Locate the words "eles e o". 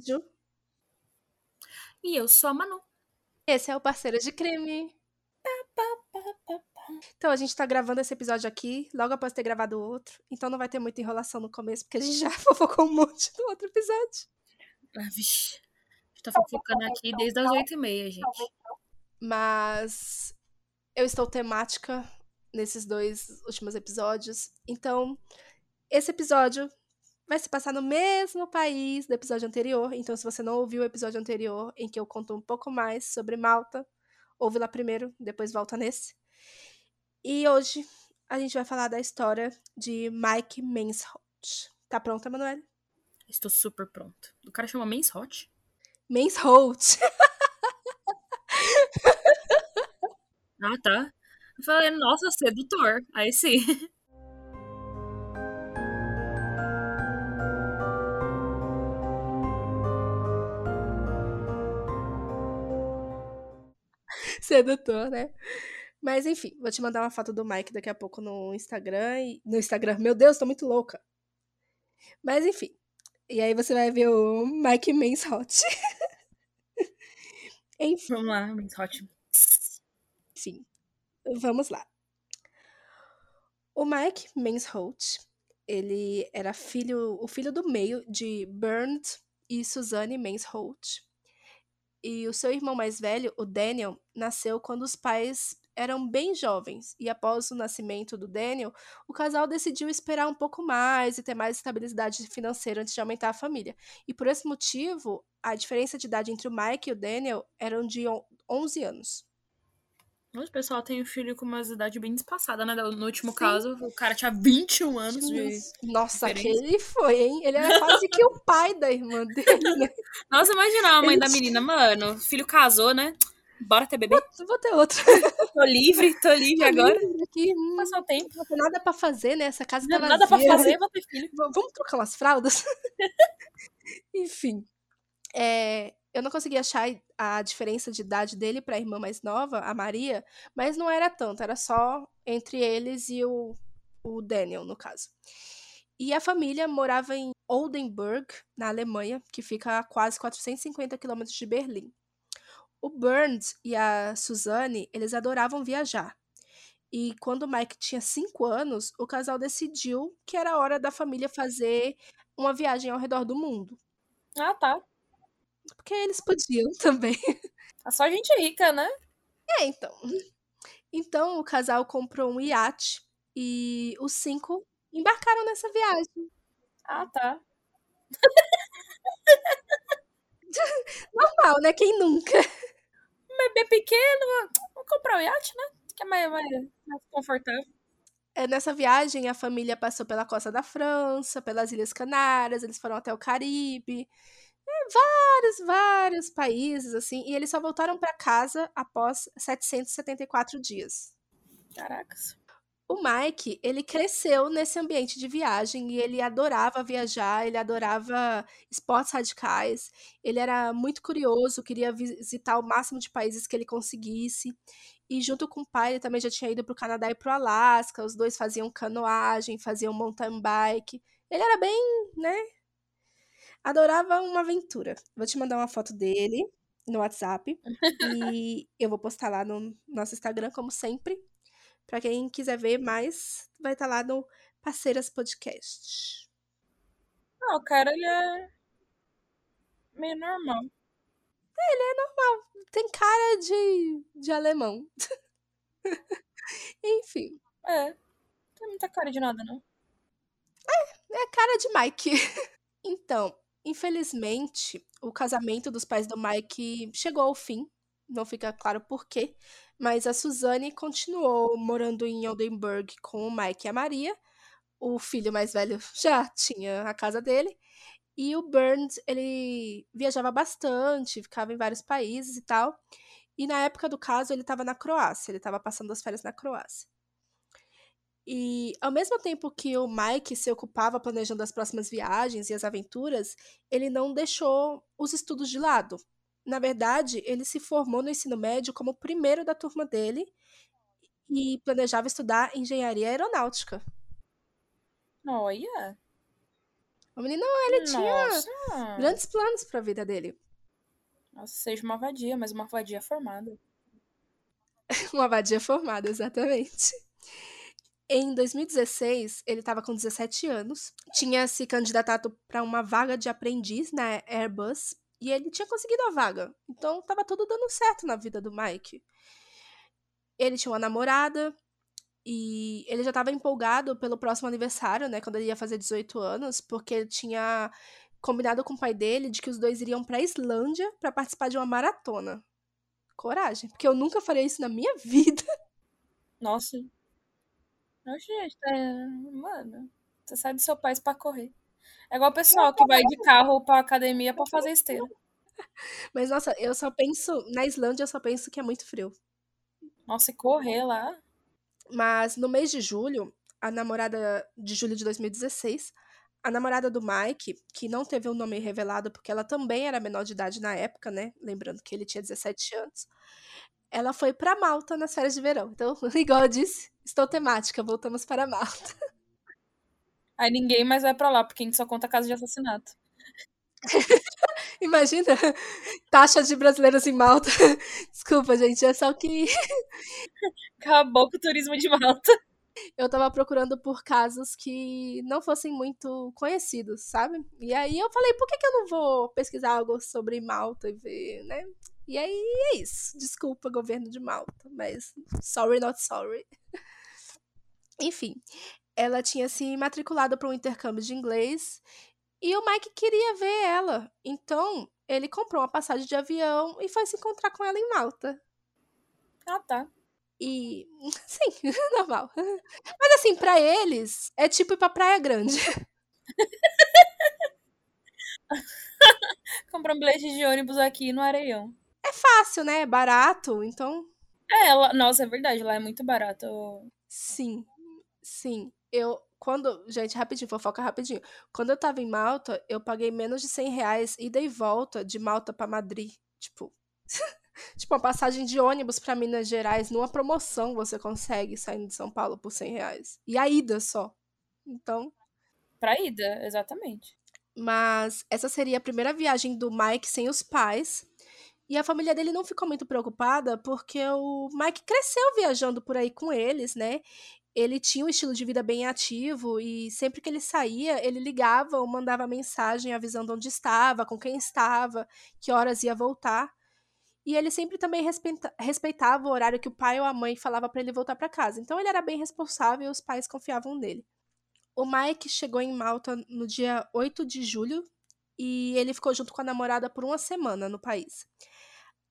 142.58-143.56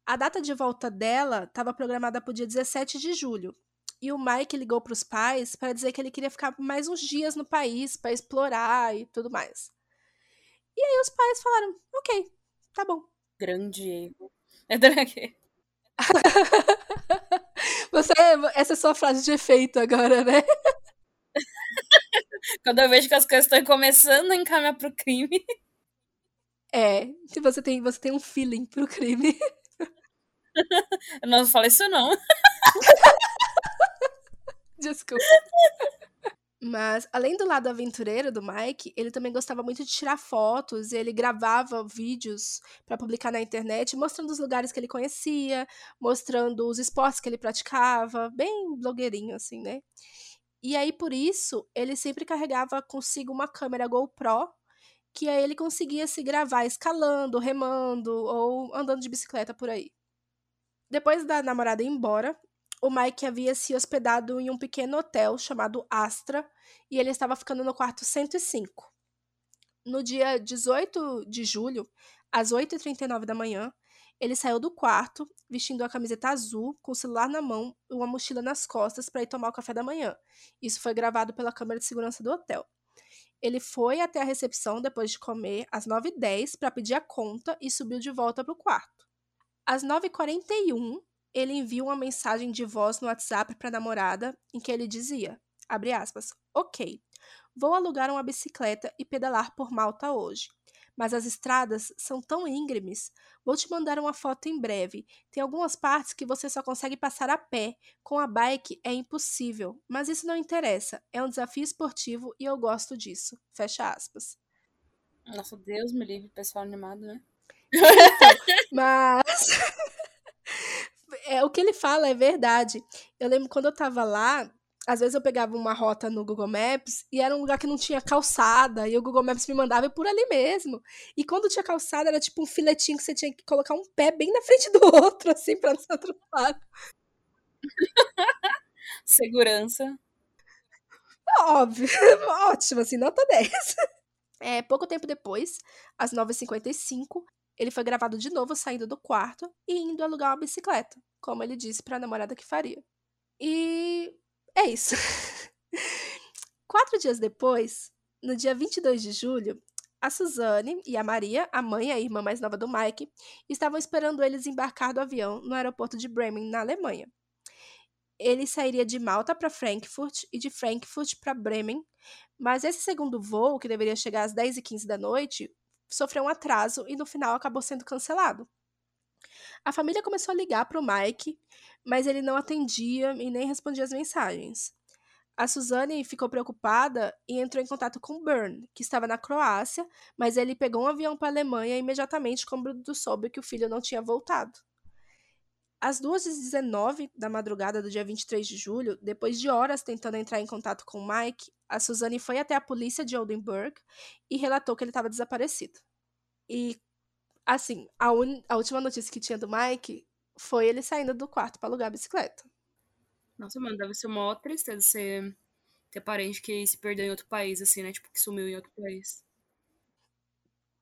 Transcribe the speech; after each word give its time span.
A 0.07 0.15
data 0.15 0.39
de 0.39 0.53
volta 0.53 0.89
dela 0.89 1.43
estava 1.43 1.73
programada 1.73 2.21
para 2.21 2.31
o 2.31 2.33
dia 2.33 2.47
17 2.47 2.97
de 2.97 3.13
julho. 3.13 3.53
E 4.01 4.09
o 4.09 4.17
Mike 4.17 4.55
ligou 4.55 4.79
para 4.79 4.93
os 4.93 5.03
pais 5.03 5.53
para 5.53 5.73
dizer 5.73 5.91
que 5.91 5.99
ele 5.99 6.09
queria 6.09 6.31
ficar 6.31 6.55
mais 6.57 6.87
uns 6.87 7.01
dias 7.01 7.35
no 7.35 7.43
país 7.43 7.97
para 7.97 8.13
explorar 8.13 8.95
e 8.95 9.05
tudo 9.07 9.29
mais. 9.29 9.69
E 10.77 10.81
aí 10.81 11.01
os 11.01 11.09
pais 11.09 11.41
falaram: 11.41 11.75
ok, 11.93 12.31
tá 12.73 12.85
bom. 12.85 13.03
Grande 13.37 13.89
erro. 13.89 14.31
É 14.69 14.77
drag. 14.77 15.35
Você, 17.91 18.11
essa 18.53 18.73
é 18.73 18.75
sua 18.75 18.93
frase 18.93 19.23
de 19.23 19.31
efeito 19.31 19.79
agora, 19.79 20.25
né? 20.25 20.43
Quando 22.63 22.79
eu 22.79 22.89
vejo 22.89 23.07
que 23.07 23.15
as 23.15 23.25
coisas 23.25 23.45
estão 23.45 23.63
começando 23.63 24.31
a 24.31 24.35
encaminhar 24.35 24.77
pro 24.77 24.93
crime. 24.93 25.45
É, 26.73 27.07
se 27.27 27.39
você 27.39 27.61
tem, 27.61 27.81
você 27.81 27.97
tem 27.97 28.11
um 28.11 28.19
feeling 28.19 28.65
pro 28.65 28.85
crime. 28.85 29.39
Eu 31.23 31.29
não 31.29 31.45
falei 31.45 31.69
isso, 31.69 31.87
não. 31.89 32.11
Desculpa. 34.79 35.23
Mas, 36.61 37.07
além 37.13 37.37
do 37.37 37.45
lado 37.45 37.67
aventureiro 37.67 38.31
do 38.31 38.41
Mike, 38.41 38.91
ele 38.97 39.11
também 39.11 39.31
gostava 39.31 39.61
muito 39.61 39.83
de 39.83 39.89
tirar 39.91 40.17
fotos 40.17 40.91
ele 40.91 41.13
gravava 41.13 41.85
vídeos 41.87 42.59
para 42.85 42.97
publicar 42.97 43.31
na 43.31 43.39
internet, 43.39 43.95
mostrando 43.95 44.31
os 44.31 44.39
lugares 44.39 44.71
que 44.71 44.79
ele 44.79 44.87
conhecia, 44.87 45.67
mostrando 45.99 46.67
os 46.67 46.79
esportes 46.79 47.19
que 47.19 47.29
ele 47.29 47.37
praticava, 47.37 48.31
bem 48.35 48.75
blogueirinho, 48.79 49.35
assim, 49.35 49.61
né? 49.61 49.81
E 50.63 50.75
aí, 50.75 50.91
por 50.93 51.13
isso, 51.13 51.67
ele 51.75 51.95
sempre 51.95 52.25
carregava 52.25 52.81
consigo 52.81 53.31
uma 53.33 53.47
câmera 53.47 53.87
GoPro, 53.87 54.49
que 55.13 55.29
aí 55.29 55.43
ele 55.43 55.55
conseguia 55.55 56.07
se 56.07 56.23
gravar 56.23 56.65
escalando, 56.65 57.37
remando 57.39 58.11
ou 58.11 58.75
andando 58.75 59.01
de 59.01 59.09
bicicleta 59.09 59.53
por 59.53 59.69
aí. 59.69 59.91
Depois 60.89 61.25
da 61.25 61.43
namorada 61.43 61.83
ir 61.83 61.87
embora, 61.87 62.37
o 62.81 62.89
Mike 62.89 63.25
havia 63.25 63.53
se 63.55 63.75
hospedado 63.75 64.39
em 64.39 64.49
um 64.49 64.57
pequeno 64.57 64.97
hotel 64.97 65.37
chamado 65.37 65.85
Astra 65.89 66.47
e 66.89 66.99
ele 66.99 67.09
estava 67.09 67.35
ficando 67.35 67.63
no 67.63 67.73
quarto 67.73 68.05
105. 68.05 68.93
No 69.85 70.03
dia 70.03 70.37
18 70.37 71.25
de 71.27 71.43
julho, 71.43 71.89
às 72.31 72.51
8h39 72.51 73.25
da 73.25 73.33
manhã, 73.33 73.73
ele 74.19 74.35
saiu 74.35 74.59
do 74.59 74.71
quarto, 74.71 75.29
vestindo 75.49 75.83
a 75.83 75.89
camiseta 75.89 76.29
azul, 76.29 76.77
com 76.81 76.91
o 76.91 76.95
celular 76.95 77.29
na 77.29 77.41
mão 77.41 77.75
e 77.89 77.93
uma 77.93 78.07
mochila 78.07 78.41
nas 78.41 78.65
costas 78.65 79.09
para 79.09 79.21
ir 79.21 79.27
tomar 79.27 79.49
o 79.49 79.53
café 79.53 79.73
da 79.73 79.83
manhã. 79.83 80.15
Isso 80.61 80.81
foi 80.81 80.93
gravado 80.93 81.33
pela 81.33 81.51
câmera 81.51 81.79
de 81.79 81.85
segurança 81.85 82.23
do 82.23 82.31
hotel. 82.31 82.65
Ele 83.41 83.59
foi 83.59 84.01
até 84.01 84.21
a 84.21 84.25
recepção 84.25 84.81
depois 84.81 85.11
de 85.11 85.19
comer 85.19 85.67
às 85.71 85.85
9h10 85.85 86.57
para 86.57 86.71
pedir 86.71 86.95
a 86.95 87.01
conta 87.01 87.55
e 87.61 87.69
subiu 87.69 87.99
de 87.99 88.09
volta 88.09 88.43
para 88.43 88.53
o 88.53 88.57
quarto. 88.57 88.96
Às 89.67 89.83
9h41, 89.83 91.01
ele 91.33 91.51
envia 91.51 91.83
uma 91.83 91.95
mensagem 91.95 92.53
de 92.53 92.63
voz 92.63 93.01
no 93.01 93.09
WhatsApp 93.09 93.53
para 93.55 93.67
a 93.67 93.71
namorada 93.71 94.37
em 94.53 94.61
que 94.61 94.71
ele 94.71 94.87
dizia, 94.87 95.41
abre 95.67 95.91
aspas, 95.91 96.29
ok, 96.53 97.03
vou 97.53 97.73
alugar 97.73 98.09
uma 98.09 98.23
bicicleta 98.23 98.93
e 98.97 99.03
pedalar 99.03 99.53
por 99.57 99.69
Malta 99.69 100.13
hoje. 100.13 100.47
Mas 100.95 101.13
as 101.13 101.25
estradas 101.25 101.93
são 101.97 102.21
tão 102.21 102.47
íngremes. 102.47 103.11
Vou 103.45 103.57
te 103.57 103.69
mandar 103.69 103.99
uma 103.99 104.13
foto 104.13 104.47
em 104.47 104.59
breve. 104.59 105.05
Tem 105.29 105.43
algumas 105.43 105.75
partes 105.75 106.13
que 106.13 106.25
você 106.25 106.49
só 106.49 106.63
consegue 106.63 106.97
passar 106.97 107.29
a 107.29 107.37
pé. 107.37 107.75
Com 108.01 108.17
a 108.17 108.25
bike 108.25 108.79
é 108.83 108.93
impossível. 108.93 109.79
Mas 109.87 110.09
isso 110.09 110.25
não 110.25 110.35
interessa. 110.35 111.03
É 111.13 111.21
um 111.21 111.29
desafio 111.29 111.63
esportivo 111.63 112.33
e 112.39 112.45
eu 112.45 112.57
gosto 112.57 112.97
disso. 112.97 113.37
Fecha 113.53 113.91
aspas. 113.91 114.39
Nossa, 115.27 115.55
Deus 115.55 115.91
me 115.91 116.03
livre, 116.05 116.27
pessoal 116.29 116.63
animado, 116.65 117.01
né? 117.01 117.21
Mas 118.71 119.59
é, 121.27 121.43
o 121.43 121.49
que 121.49 121.61
ele 121.61 121.73
fala 121.73 122.07
é 122.07 122.13
verdade. 122.13 122.83
Eu 123.19 123.29
lembro 123.29 123.49
quando 123.49 123.65
eu 123.65 123.73
tava 123.73 124.03
lá, 124.03 124.49
às 124.87 124.99
vezes 124.99 125.15
eu 125.15 125.21
pegava 125.21 125.55
uma 125.55 125.73
rota 125.73 126.09
no 126.09 126.23
Google 126.25 126.47
Maps 126.47 127.05
e 127.11 127.21
era 127.21 127.35
um 127.35 127.39
lugar 127.41 127.57
que 127.59 127.67
não 127.67 127.77
tinha 127.77 128.01
calçada, 128.01 128.87
e 128.87 128.97
o 128.97 129.01
Google 129.01 129.23
Maps 129.23 129.47
me 129.47 129.53
mandava 129.53 129.89
por 129.89 130.07
ali 130.07 130.25
mesmo. 130.29 130.81
E 131.15 131.23
quando 131.23 131.49
tinha 131.49 131.63
calçada, 131.63 132.09
era 132.09 132.19
tipo 132.19 132.41
um 132.43 132.45
filetinho 132.45 132.97
que 132.97 133.03
você 133.03 133.13
tinha 133.13 133.33
que 133.33 133.43
colocar 133.45 133.73
um 133.73 133.83
pé 133.95 134.11
bem 134.11 134.31
na 134.31 134.41
frente 134.41 134.71
do 134.71 134.79
outro, 135.03 135.31
assim, 135.31 135.55
pra 135.57 135.73
não 135.73 135.79
ser 135.79 135.93
atropelado. 135.93 136.59
Segurança. 139.05 139.97
Óbvio, 141.39 141.87
ótimo, 142.49 142.81
assim, 142.81 142.97
nota 142.97 143.25
10. 143.29 143.49
É, 144.39 144.61
pouco 144.61 144.87
tempo 144.87 145.07
depois, 145.07 145.59
às 145.97 146.11
9h55, 146.13 147.25
ele 147.57 147.71
foi 147.71 147.83
gravado 147.83 148.17
de 148.17 148.29
novo 148.29 148.55
saindo 148.55 148.85
do 148.85 148.97
quarto 148.97 149.51
e 149.67 149.73
indo 149.75 150.03
alugar 150.03 150.31
uma 150.31 150.39
bicicleta, 150.39 151.01
como 151.19 151.43
ele 151.43 151.55
disse 151.55 151.81
para 151.81 151.97
a 151.97 151.99
namorada 151.99 152.35
que 152.35 152.45
faria. 152.45 152.83
E 153.39 154.13
é 154.55 154.65
isso. 154.65 154.95
Quatro 156.67 156.99
dias 156.99 157.19
depois, 157.19 157.91
no 158.21 158.35
dia 158.35 158.53
22 158.53 159.01
de 159.01 159.11
julho, 159.11 159.61
a 159.99 160.09
Suzane 160.09 160.81
e 160.85 160.95
a 160.95 161.03
Maria, 161.03 161.49
a 161.51 161.61
mãe 161.61 161.87
e 161.87 161.91
a 161.91 161.99
irmã 161.99 162.21
mais 162.21 162.39
nova 162.39 162.57
do 162.57 162.67
Mike, 162.67 163.11
estavam 163.49 163.77
esperando 163.77 164.23
eles 164.23 164.45
embarcar 164.45 164.93
do 164.93 164.99
avião 164.99 165.41
no 165.41 165.55
aeroporto 165.55 165.97
de 165.97 166.07
Bremen, 166.07 166.49
na 166.49 166.59
Alemanha. 166.59 167.11
Ele 168.19 168.45
sairia 168.45 168.85
de 168.85 168.99
Malta 168.99 169.35
para 169.35 169.49
Frankfurt 169.49 170.23
e 170.31 170.37
de 170.39 170.49
Frankfurt 170.49 171.15
para 171.19 171.33
Bremen, 171.33 171.83
mas 172.37 172.63
esse 172.63 172.81
segundo 172.81 173.21
voo, 173.21 173.59
que 173.59 173.67
deveria 173.67 173.95
chegar 173.95 174.23
às 174.23 174.33
10h15 174.33 174.85
da 174.85 174.97
noite, 174.97 175.51
sofreu 175.89 176.23
um 176.23 176.29
atraso 176.29 176.85
e 176.87 176.95
no 176.95 177.05
final 177.05 177.35
acabou 177.35 177.61
sendo 177.61 177.85
cancelado. 177.85 178.47
A 179.63 179.71
família 179.71 180.03
começou 180.03 180.31
a 180.31 180.35
ligar 180.35 180.65
para 180.65 180.79
o 180.79 180.85
Mike, 180.85 181.37
mas 181.85 182.07
ele 182.07 182.21
não 182.21 182.35
atendia 182.35 183.11
e 183.13 183.29
nem 183.29 183.47
respondia 183.47 183.83
as 183.83 183.91
mensagens. 183.91 184.73
A 185.35 185.47
Suzane 185.47 186.03
ficou 186.03 186.27
preocupada 186.27 187.13
e 187.29 187.39
entrou 187.39 187.63
em 187.63 187.67
contato 187.67 187.99
com 187.99 188.23
Bern, 188.23 188.67
que 188.73 188.81
estava 188.81 189.05
na 189.05 189.19
Croácia, 189.19 189.87
mas 190.17 190.35
ele 190.35 190.55
pegou 190.55 190.83
um 190.83 190.87
avião 190.87 191.15
para 191.15 191.27
a 191.27 191.31
Alemanha 191.31 191.77
imediatamente 191.77 192.45
quando 192.45 192.95
soube 192.95 193.29
que 193.29 193.39
o 193.39 193.43
filho 193.43 193.69
não 193.69 193.79
tinha 193.79 194.01
voltado. 194.01 194.57
Às 195.79 196.01
2h19 196.01 197.11
da 197.15 197.29
madrugada 197.29 197.81
do 197.81 197.89
dia 197.89 198.03
23 198.03 198.47
de 198.47 198.57
julho, 198.57 198.97
depois 199.01 199.39
de 199.39 199.49
horas 199.49 199.83
tentando 199.83 200.17
entrar 200.17 200.41
em 200.41 200.47
contato 200.47 200.83
com 200.85 201.05
Mike, 201.05 201.51
a 201.69 201.79
Suzane 201.79 202.17
foi 202.17 202.39
até 202.39 202.55
a 202.55 202.61
polícia 202.61 203.05
de 203.05 203.15
Oldenburg 203.15 203.75
e 204.29 204.37
relatou 204.37 204.75
que 204.75 204.83
ele 204.83 204.89
estava 204.89 205.09
desaparecido. 205.09 205.79
E 206.49 206.81
Assim, 207.47 207.87
a, 207.97 208.11
un... 208.11 208.43
a 208.49 208.57
última 208.57 208.81
notícia 208.81 209.09
que 209.09 209.21
tinha 209.21 209.37
do 209.37 209.47
Mike 209.47 210.05
foi 210.37 210.67
ele 210.67 210.81
saindo 210.81 211.13
do 211.13 211.29
quarto 211.29 211.57
para 211.57 211.69
alugar 211.69 211.87
a 211.87 211.91
bicicleta. 211.91 212.43
Nossa, 213.37 213.57
mano, 213.57 213.77
deve 213.77 213.93
ser 213.93 214.07
uma 214.07 214.35
tristeza 214.35 214.81
você 214.81 215.33
ter 215.89 216.01
parente 216.01 216.41
que 216.41 216.67
se 216.67 216.77
perdeu 216.77 217.05
em 217.05 217.09
outro 217.09 217.25
país, 217.27 217.61
assim, 217.61 217.83
né? 217.83 217.93
Tipo, 217.93 218.11
que 218.11 218.19
sumiu 218.19 218.49
em 218.49 218.55
outro 218.57 218.69
país. 218.75 219.23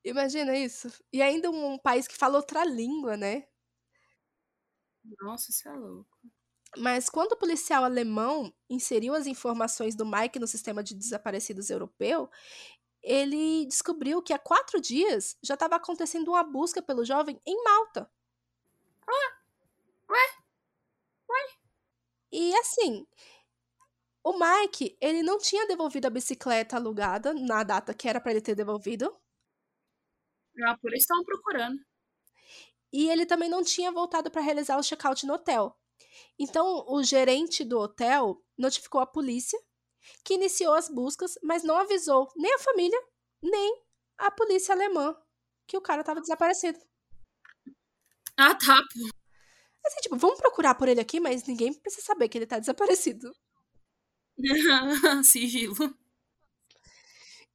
Imagina 0.04 0.58
isso. 0.58 0.92
E 1.12 1.22
ainda 1.22 1.48
um, 1.50 1.74
um 1.74 1.78
país 1.78 2.08
que 2.08 2.16
fala 2.16 2.36
outra 2.36 2.64
língua, 2.64 3.16
né? 3.16 3.46
Nossa, 5.20 5.50
isso 5.50 5.68
é 5.68 5.72
louco. 5.72 6.16
Mas 6.76 7.08
quando 7.08 7.32
o 7.32 7.36
policial 7.36 7.84
alemão 7.84 8.52
inseriu 8.68 9.14
as 9.14 9.26
informações 9.26 9.94
do 9.94 10.04
Mike 10.04 10.38
no 10.38 10.46
sistema 10.46 10.82
de 10.82 10.94
desaparecidos 10.94 11.70
europeu, 11.70 12.28
ele 13.02 13.66
descobriu 13.66 14.22
que 14.22 14.32
há 14.32 14.38
quatro 14.38 14.80
dias 14.80 15.38
já 15.42 15.54
estava 15.54 15.76
acontecendo 15.76 16.28
uma 16.28 16.42
busca 16.44 16.82
pelo 16.82 17.04
jovem 17.04 17.40
em 17.46 17.62
Malta. 17.64 18.10
Ah, 19.08 19.32
ué? 20.10 20.26
Ué? 21.30 21.42
E 22.32 22.54
assim, 22.56 23.06
o 24.22 24.32
Mike, 24.38 24.96
ele 25.00 25.22
não 25.22 25.38
tinha 25.38 25.66
devolvido 25.66 26.06
a 26.06 26.10
bicicleta 26.10 26.76
alugada 26.76 27.32
na 27.32 27.62
data 27.62 27.94
que 27.94 28.06
era 28.08 28.20
para 28.20 28.32
ele 28.32 28.42
ter 28.42 28.54
devolvido. 28.54 29.16
Ah, 30.64 30.76
por 30.80 30.92
isso 30.92 31.04
estavam 31.04 31.24
procurando. 31.24 31.78
E 32.96 33.10
ele 33.10 33.26
também 33.26 33.50
não 33.50 33.62
tinha 33.62 33.92
voltado 33.92 34.30
para 34.30 34.40
realizar 34.40 34.78
o 34.78 34.82
check-out 34.82 35.26
no 35.26 35.34
hotel. 35.34 35.78
Então, 36.38 36.82
o 36.88 37.02
gerente 37.04 37.62
do 37.62 37.78
hotel 37.78 38.42
notificou 38.56 39.02
a 39.02 39.06
polícia 39.06 39.58
que 40.24 40.32
iniciou 40.32 40.72
as 40.72 40.88
buscas, 40.88 41.34
mas 41.42 41.62
não 41.62 41.76
avisou 41.76 42.26
nem 42.34 42.54
a 42.54 42.58
família, 42.58 42.98
nem 43.42 43.82
a 44.16 44.30
polícia 44.30 44.74
alemã 44.74 45.14
que 45.66 45.76
o 45.76 45.80
cara 45.82 46.00
estava 46.00 46.22
desaparecido. 46.22 46.78
Ah, 48.34 48.54
tá. 48.54 48.78
Assim, 49.84 50.00
tipo, 50.00 50.16
vamos 50.16 50.38
procurar 50.38 50.74
por 50.74 50.88
ele 50.88 51.00
aqui, 51.00 51.20
mas 51.20 51.44
ninguém 51.44 51.74
precisa 51.74 52.06
saber 52.06 52.30
que 52.30 52.38
ele 52.38 52.46
tá 52.46 52.58
desaparecido. 52.58 53.30
Sigilo. 55.22 55.94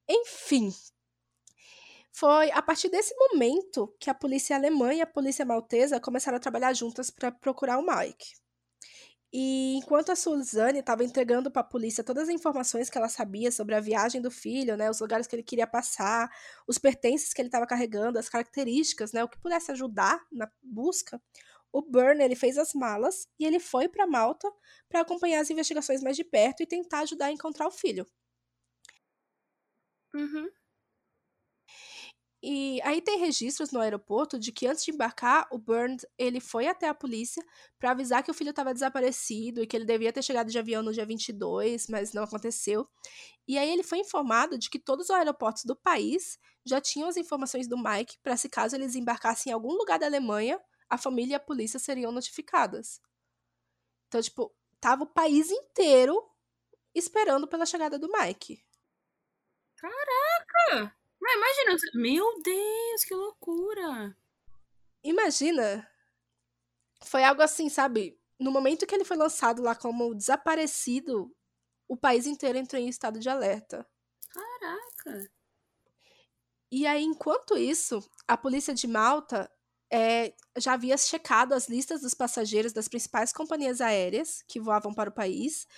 Enfim. 0.08 0.72
Foi 2.12 2.50
a 2.52 2.62
partir 2.62 2.88
desse 2.88 3.14
momento 3.16 3.94
que 3.98 4.08
a 4.10 4.14
polícia 4.14 4.54
alemã 4.54 4.92
e 4.94 5.00
a 5.00 5.06
polícia 5.06 5.44
maltesa 5.44 5.98
começaram 6.00 6.36
a 6.36 6.40
trabalhar 6.40 6.72
juntas 6.74 7.10
para 7.10 7.32
procurar 7.32 7.78
o 7.78 7.86
Mike. 7.86 8.34
E 9.34 9.76
enquanto 9.76 10.12
a 10.12 10.16
Suzane 10.16 10.80
estava 10.80 11.04
entregando 11.04 11.50
para 11.50 11.62
a 11.62 11.64
polícia 11.64 12.04
todas 12.04 12.24
as 12.24 12.34
informações 12.34 12.90
que 12.90 12.98
ela 12.98 13.08
sabia 13.08 13.50
sobre 13.50 13.74
a 13.74 13.80
viagem 13.80 14.20
do 14.20 14.30
filho, 14.30 14.76
né, 14.76 14.90
os 14.90 15.00
lugares 15.00 15.26
que 15.26 15.34
ele 15.34 15.42
queria 15.42 15.66
passar, 15.66 16.30
os 16.68 16.76
pertences 16.76 17.32
que 17.32 17.40
ele 17.40 17.48
estava 17.48 17.66
carregando, 17.66 18.18
as 18.18 18.28
características, 18.28 19.12
né, 19.12 19.24
o 19.24 19.28
que 19.28 19.38
pudesse 19.38 19.72
ajudar 19.72 20.20
na 20.30 20.50
busca, 20.62 21.20
o 21.72 21.80
Burn 21.80 22.22
ele 22.22 22.36
fez 22.36 22.58
as 22.58 22.74
malas 22.74 23.26
e 23.38 23.46
ele 23.46 23.58
foi 23.58 23.88
para 23.88 24.06
Malta 24.06 24.52
para 24.88 25.00
acompanhar 25.00 25.40
as 25.40 25.50
investigações 25.50 26.02
mais 26.02 26.16
de 26.16 26.24
perto 26.24 26.62
e 26.62 26.66
tentar 26.66 27.00
ajudar 27.00 27.26
a 27.26 27.32
encontrar 27.32 27.66
o 27.66 27.70
filho. 27.70 28.06
Uhum. 30.14 30.50
E 32.42 32.82
aí 32.82 33.00
tem 33.00 33.20
registros 33.20 33.70
no 33.70 33.80
aeroporto 33.80 34.36
de 34.36 34.50
que 34.50 34.66
antes 34.66 34.84
de 34.84 34.90
embarcar, 34.90 35.46
o 35.52 35.58
Burns 35.58 36.04
ele 36.18 36.40
foi 36.40 36.66
até 36.66 36.88
a 36.88 36.94
polícia 36.94 37.40
para 37.78 37.92
avisar 37.92 38.24
que 38.24 38.32
o 38.32 38.34
filho 38.34 38.50
estava 38.50 38.74
desaparecido 38.74 39.62
e 39.62 39.66
que 39.66 39.76
ele 39.76 39.84
devia 39.84 40.12
ter 40.12 40.22
chegado 40.22 40.50
de 40.50 40.58
avião 40.58 40.82
no 40.82 40.92
dia 40.92 41.06
22, 41.06 41.86
mas 41.86 42.12
não 42.12 42.24
aconteceu. 42.24 42.88
E 43.46 43.56
aí 43.56 43.70
ele 43.70 43.84
foi 43.84 43.98
informado 43.98 44.58
de 44.58 44.68
que 44.68 44.80
todos 44.80 45.04
os 45.06 45.10
aeroportos 45.10 45.64
do 45.64 45.76
país 45.76 46.36
já 46.64 46.80
tinham 46.80 47.08
as 47.08 47.16
informações 47.16 47.68
do 47.68 47.78
Mike 47.78 48.18
para 48.24 48.36
se 48.36 48.48
caso 48.48 48.74
eles 48.74 48.96
embarcassem 48.96 49.50
em 49.50 49.54
algum 49.54 49.72
lugar 49.74 50.00
da 50.00 50.06
Alemanha, 50.06 50.60
a 50.90 50.98
família 50.98 51.34
e 51.34 51.36
a 51.36 51.40
polícia 51.40 51.78
seriam 51.78 52.10
notificadas. 52.10 53.00
Então, 54.08 54.20
tipo, 54.20 54.52
tava 54.80 55.04
o 55.04 55.06
país 55.06 55.48
inteiro 55.50 56.20
esperando 56.92 57.46
pela 57.46 57.64
chegada 57.64 57.98
do 58.00 58.10
Mike. 58.10 58.64
Caraca! 59.76 61.01
Mas 61.22 61.36
imagina, 61.36 61.92
meu 61.94 62.42
Deus, 62.42 63.04
que 63.04 63.14
loucura! 63.14 64.16
Imagina. 65.04 65.88
Foi 67.04 67.22
algo 67.22 67.40
assim, 67.42 67.68
sabe? 67.68 68.18
No 68.40 68.50
momento 68.50 68.86
que 68.86 68.94
ele 68.94 69.04
foi 69.04 69.16
lançado 69.16 69.62
lá 69.62 69.72
como 69.72 70.16
desaparecido, 70.16 71.32
o 71.86 71.96
país 71.96 72.26
inteiro 72.26 72.58
entrou 72.58 72.82
em 72.82 72.88
estado 72.88 73.20
de 73.20 73.28
alerta. 73.28 73.86
Caraca! 74.30 75.30
E 76.72 76.86
aí, 76.86 77.04
enquanto 77.04 77.56
isso, 77.56 78.02
a 78.26 78.36
polícia 78.36 78.74
de 78.74 78.88
Malta 78.88 79.48
é, 79.92 80.34
já 80.56 80.72
havia 80.72 80.96
checado 80.96 81.52
as 81.52 81.68
listas 81.68 82.00
dos 82.00 82.14
passageiros 82.14 82.72
das 82.72 82.88
principais 82.88 83.32
companhias 83.32 83.80
aéreas 83.80 84.42
que 84.48 84.58
voavam 84.58 84.92
para 84.92 85.10
o 85.10 85.14
país 85.14 85.68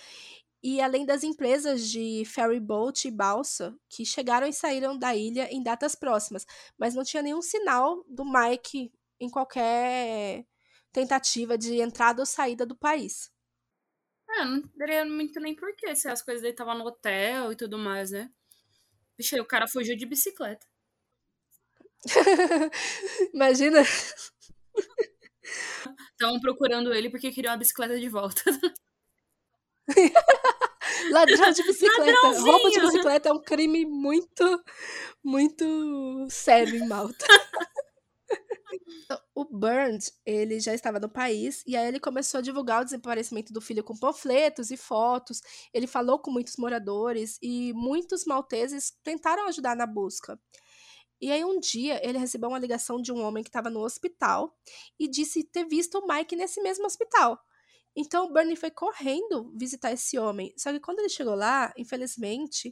e 0.67 0.81
além 0.81 1.05
das 1.05 1.23
empresas 1.23 1.87
de 1.87 2.23
ferry 2.25 2.59
boat 2.59 3.07
e 3.07 3.11
balsa 3.11 3.77
que 3.87 4.03
chegaram 4.03 4.47
e 4.47 4.51
saíram 4.51 4.97
da 4.97 5.15
ilha 5.15 5.47
em 5.51 5.61
datas 5.61 5.93
próximas, 5.93 6.43
mas 6.75 6.95
não 6.95 7.03
tinha 7.03 7.21
nenhum 7.21 7.39
sinal 7.39 8.03
do 8.09 8.25
Mike 8.25 8.91
em 9.19 9.29
qualquer 9.29 10.43
tentativa 10.91 11.55
de 11.55 11.79
entrada 11.79 12.23
ou 12.23 12.25
saída 12.25 12.65
do 12.65 12.75
país. 12.75 13.31
É, 14.27 14.43
não 14.43 14.63
teria 14.69 15.05
muito 15.05 15.39
nem 15.39 15.55
porquê 15.55 15.95
se 15.95 16.07
as 16.07 16.23
coisas 16.23 16.41
dele 16.41 16.53
estavam 16.55 16.75
no 16.79 16.85
hotel 16.87 17.51
e 17.51 17.55
tudo 17.55 17.77
mais, 17.77 18.09
né? 18.09 18.31
Vixe, 19.15 19.39
o 19.39 19.45
cara 19.45 19.67
fugiu 19.67 19.95
de 19.95 20.07
bicicleta. 20.07 20.65
Imagina. 23.31 23.83
Estavam 26.11 26.39
procurando 26.41 26.91
ele 26.91 27.11
porque 27.11 27.31
queriam 27.31 27.53
a 27.53 27.57
bicicleta 27.57 27.99
de 27.99 28.09
volta. 28.09 28.41
Ladrão 31.11 31.51
de 31.51 31.63
bicicleta. 31.63 32.39
Roubo 32.39 32.69
de 32.69 32.79
bicicleta 32.79 33.29
é 33.29 33.33
um 33.33 33.41
crime 33.41 33.85
muito, 33.85 34.63
muito 35.23 36.27
sério 36.29 36.75
em 36.75 36.87
Malta. 36.87 37.25
o 39.35 39.45
Burns, 39.45 40.11
ele 40.25 40.59
já 40.59 40.73
estava 40.73 40.99
no 40.99 41.09
país 41.09 41.63
e 41.67 41.75
aí 41.75 41.87
ele 41.87 41.99
começou 41.99 42.39
a 42.39 42.41
divulgar 42.41 42.81
o 42.81 42.85
desaparecimento 42.85 43.53
do 43.53 43.61
filho 43.61 43.83
com 43.83 43.97
panfletos 43.97 44.71
e 44.71 44.77
fotos. 44.77 45.41
Ele 45.73 45.87
falou 45.87 46.19
com 46.19 46.31
muitos 46.31 46.55
moradores 46.57 47.37
e 47.41 47.73
muitos 47.73 48.25
malteses 48.25 48.93
tentaram 49.03 49.47
ajudar 49.47 49.75
na 49.75 49.85
busca. 49.85 50.39
E 51.21 51.31
aí 51.31 51.43
um 51.45 51.59
dia 51.59 51.99
ele 52.07 52.17
recebeu 52.17 52.49
uma 52.49 52.59
ligação 52.59 53.01
de 53.01 53.11
um 53.11 53.21
homem 53.21 53.43
que 53.43 53.49
estava 53.49 53.69
no 53.69 53.81
hospital 53.81 54.53
e 54.99 55.07
disse 55.07 55.43
ter 55.43 55.65
visto 55.65 55.99
o 55.99 56.07
Mike 56.07 56.35
nesse 56.35 56.61
mesmo 56.61 56.85
hospital. 56.85 57.39
Então 57.95 58.25
o 58.25 58.33
Bernie 58.33 58.55
foi 58.55 58.71
correndo 58.71 59.51
visitar 59.55 59.91
esse 59.91 60.17
homem. 60.19 60.53
Só 60.57 60.71
que 60.71 60.79
quando 60.79 60.99
ele 60.99 61.09
chegou 61.09 61.35
lá, 61.35 61.73
infelizmente, 61.77 62.71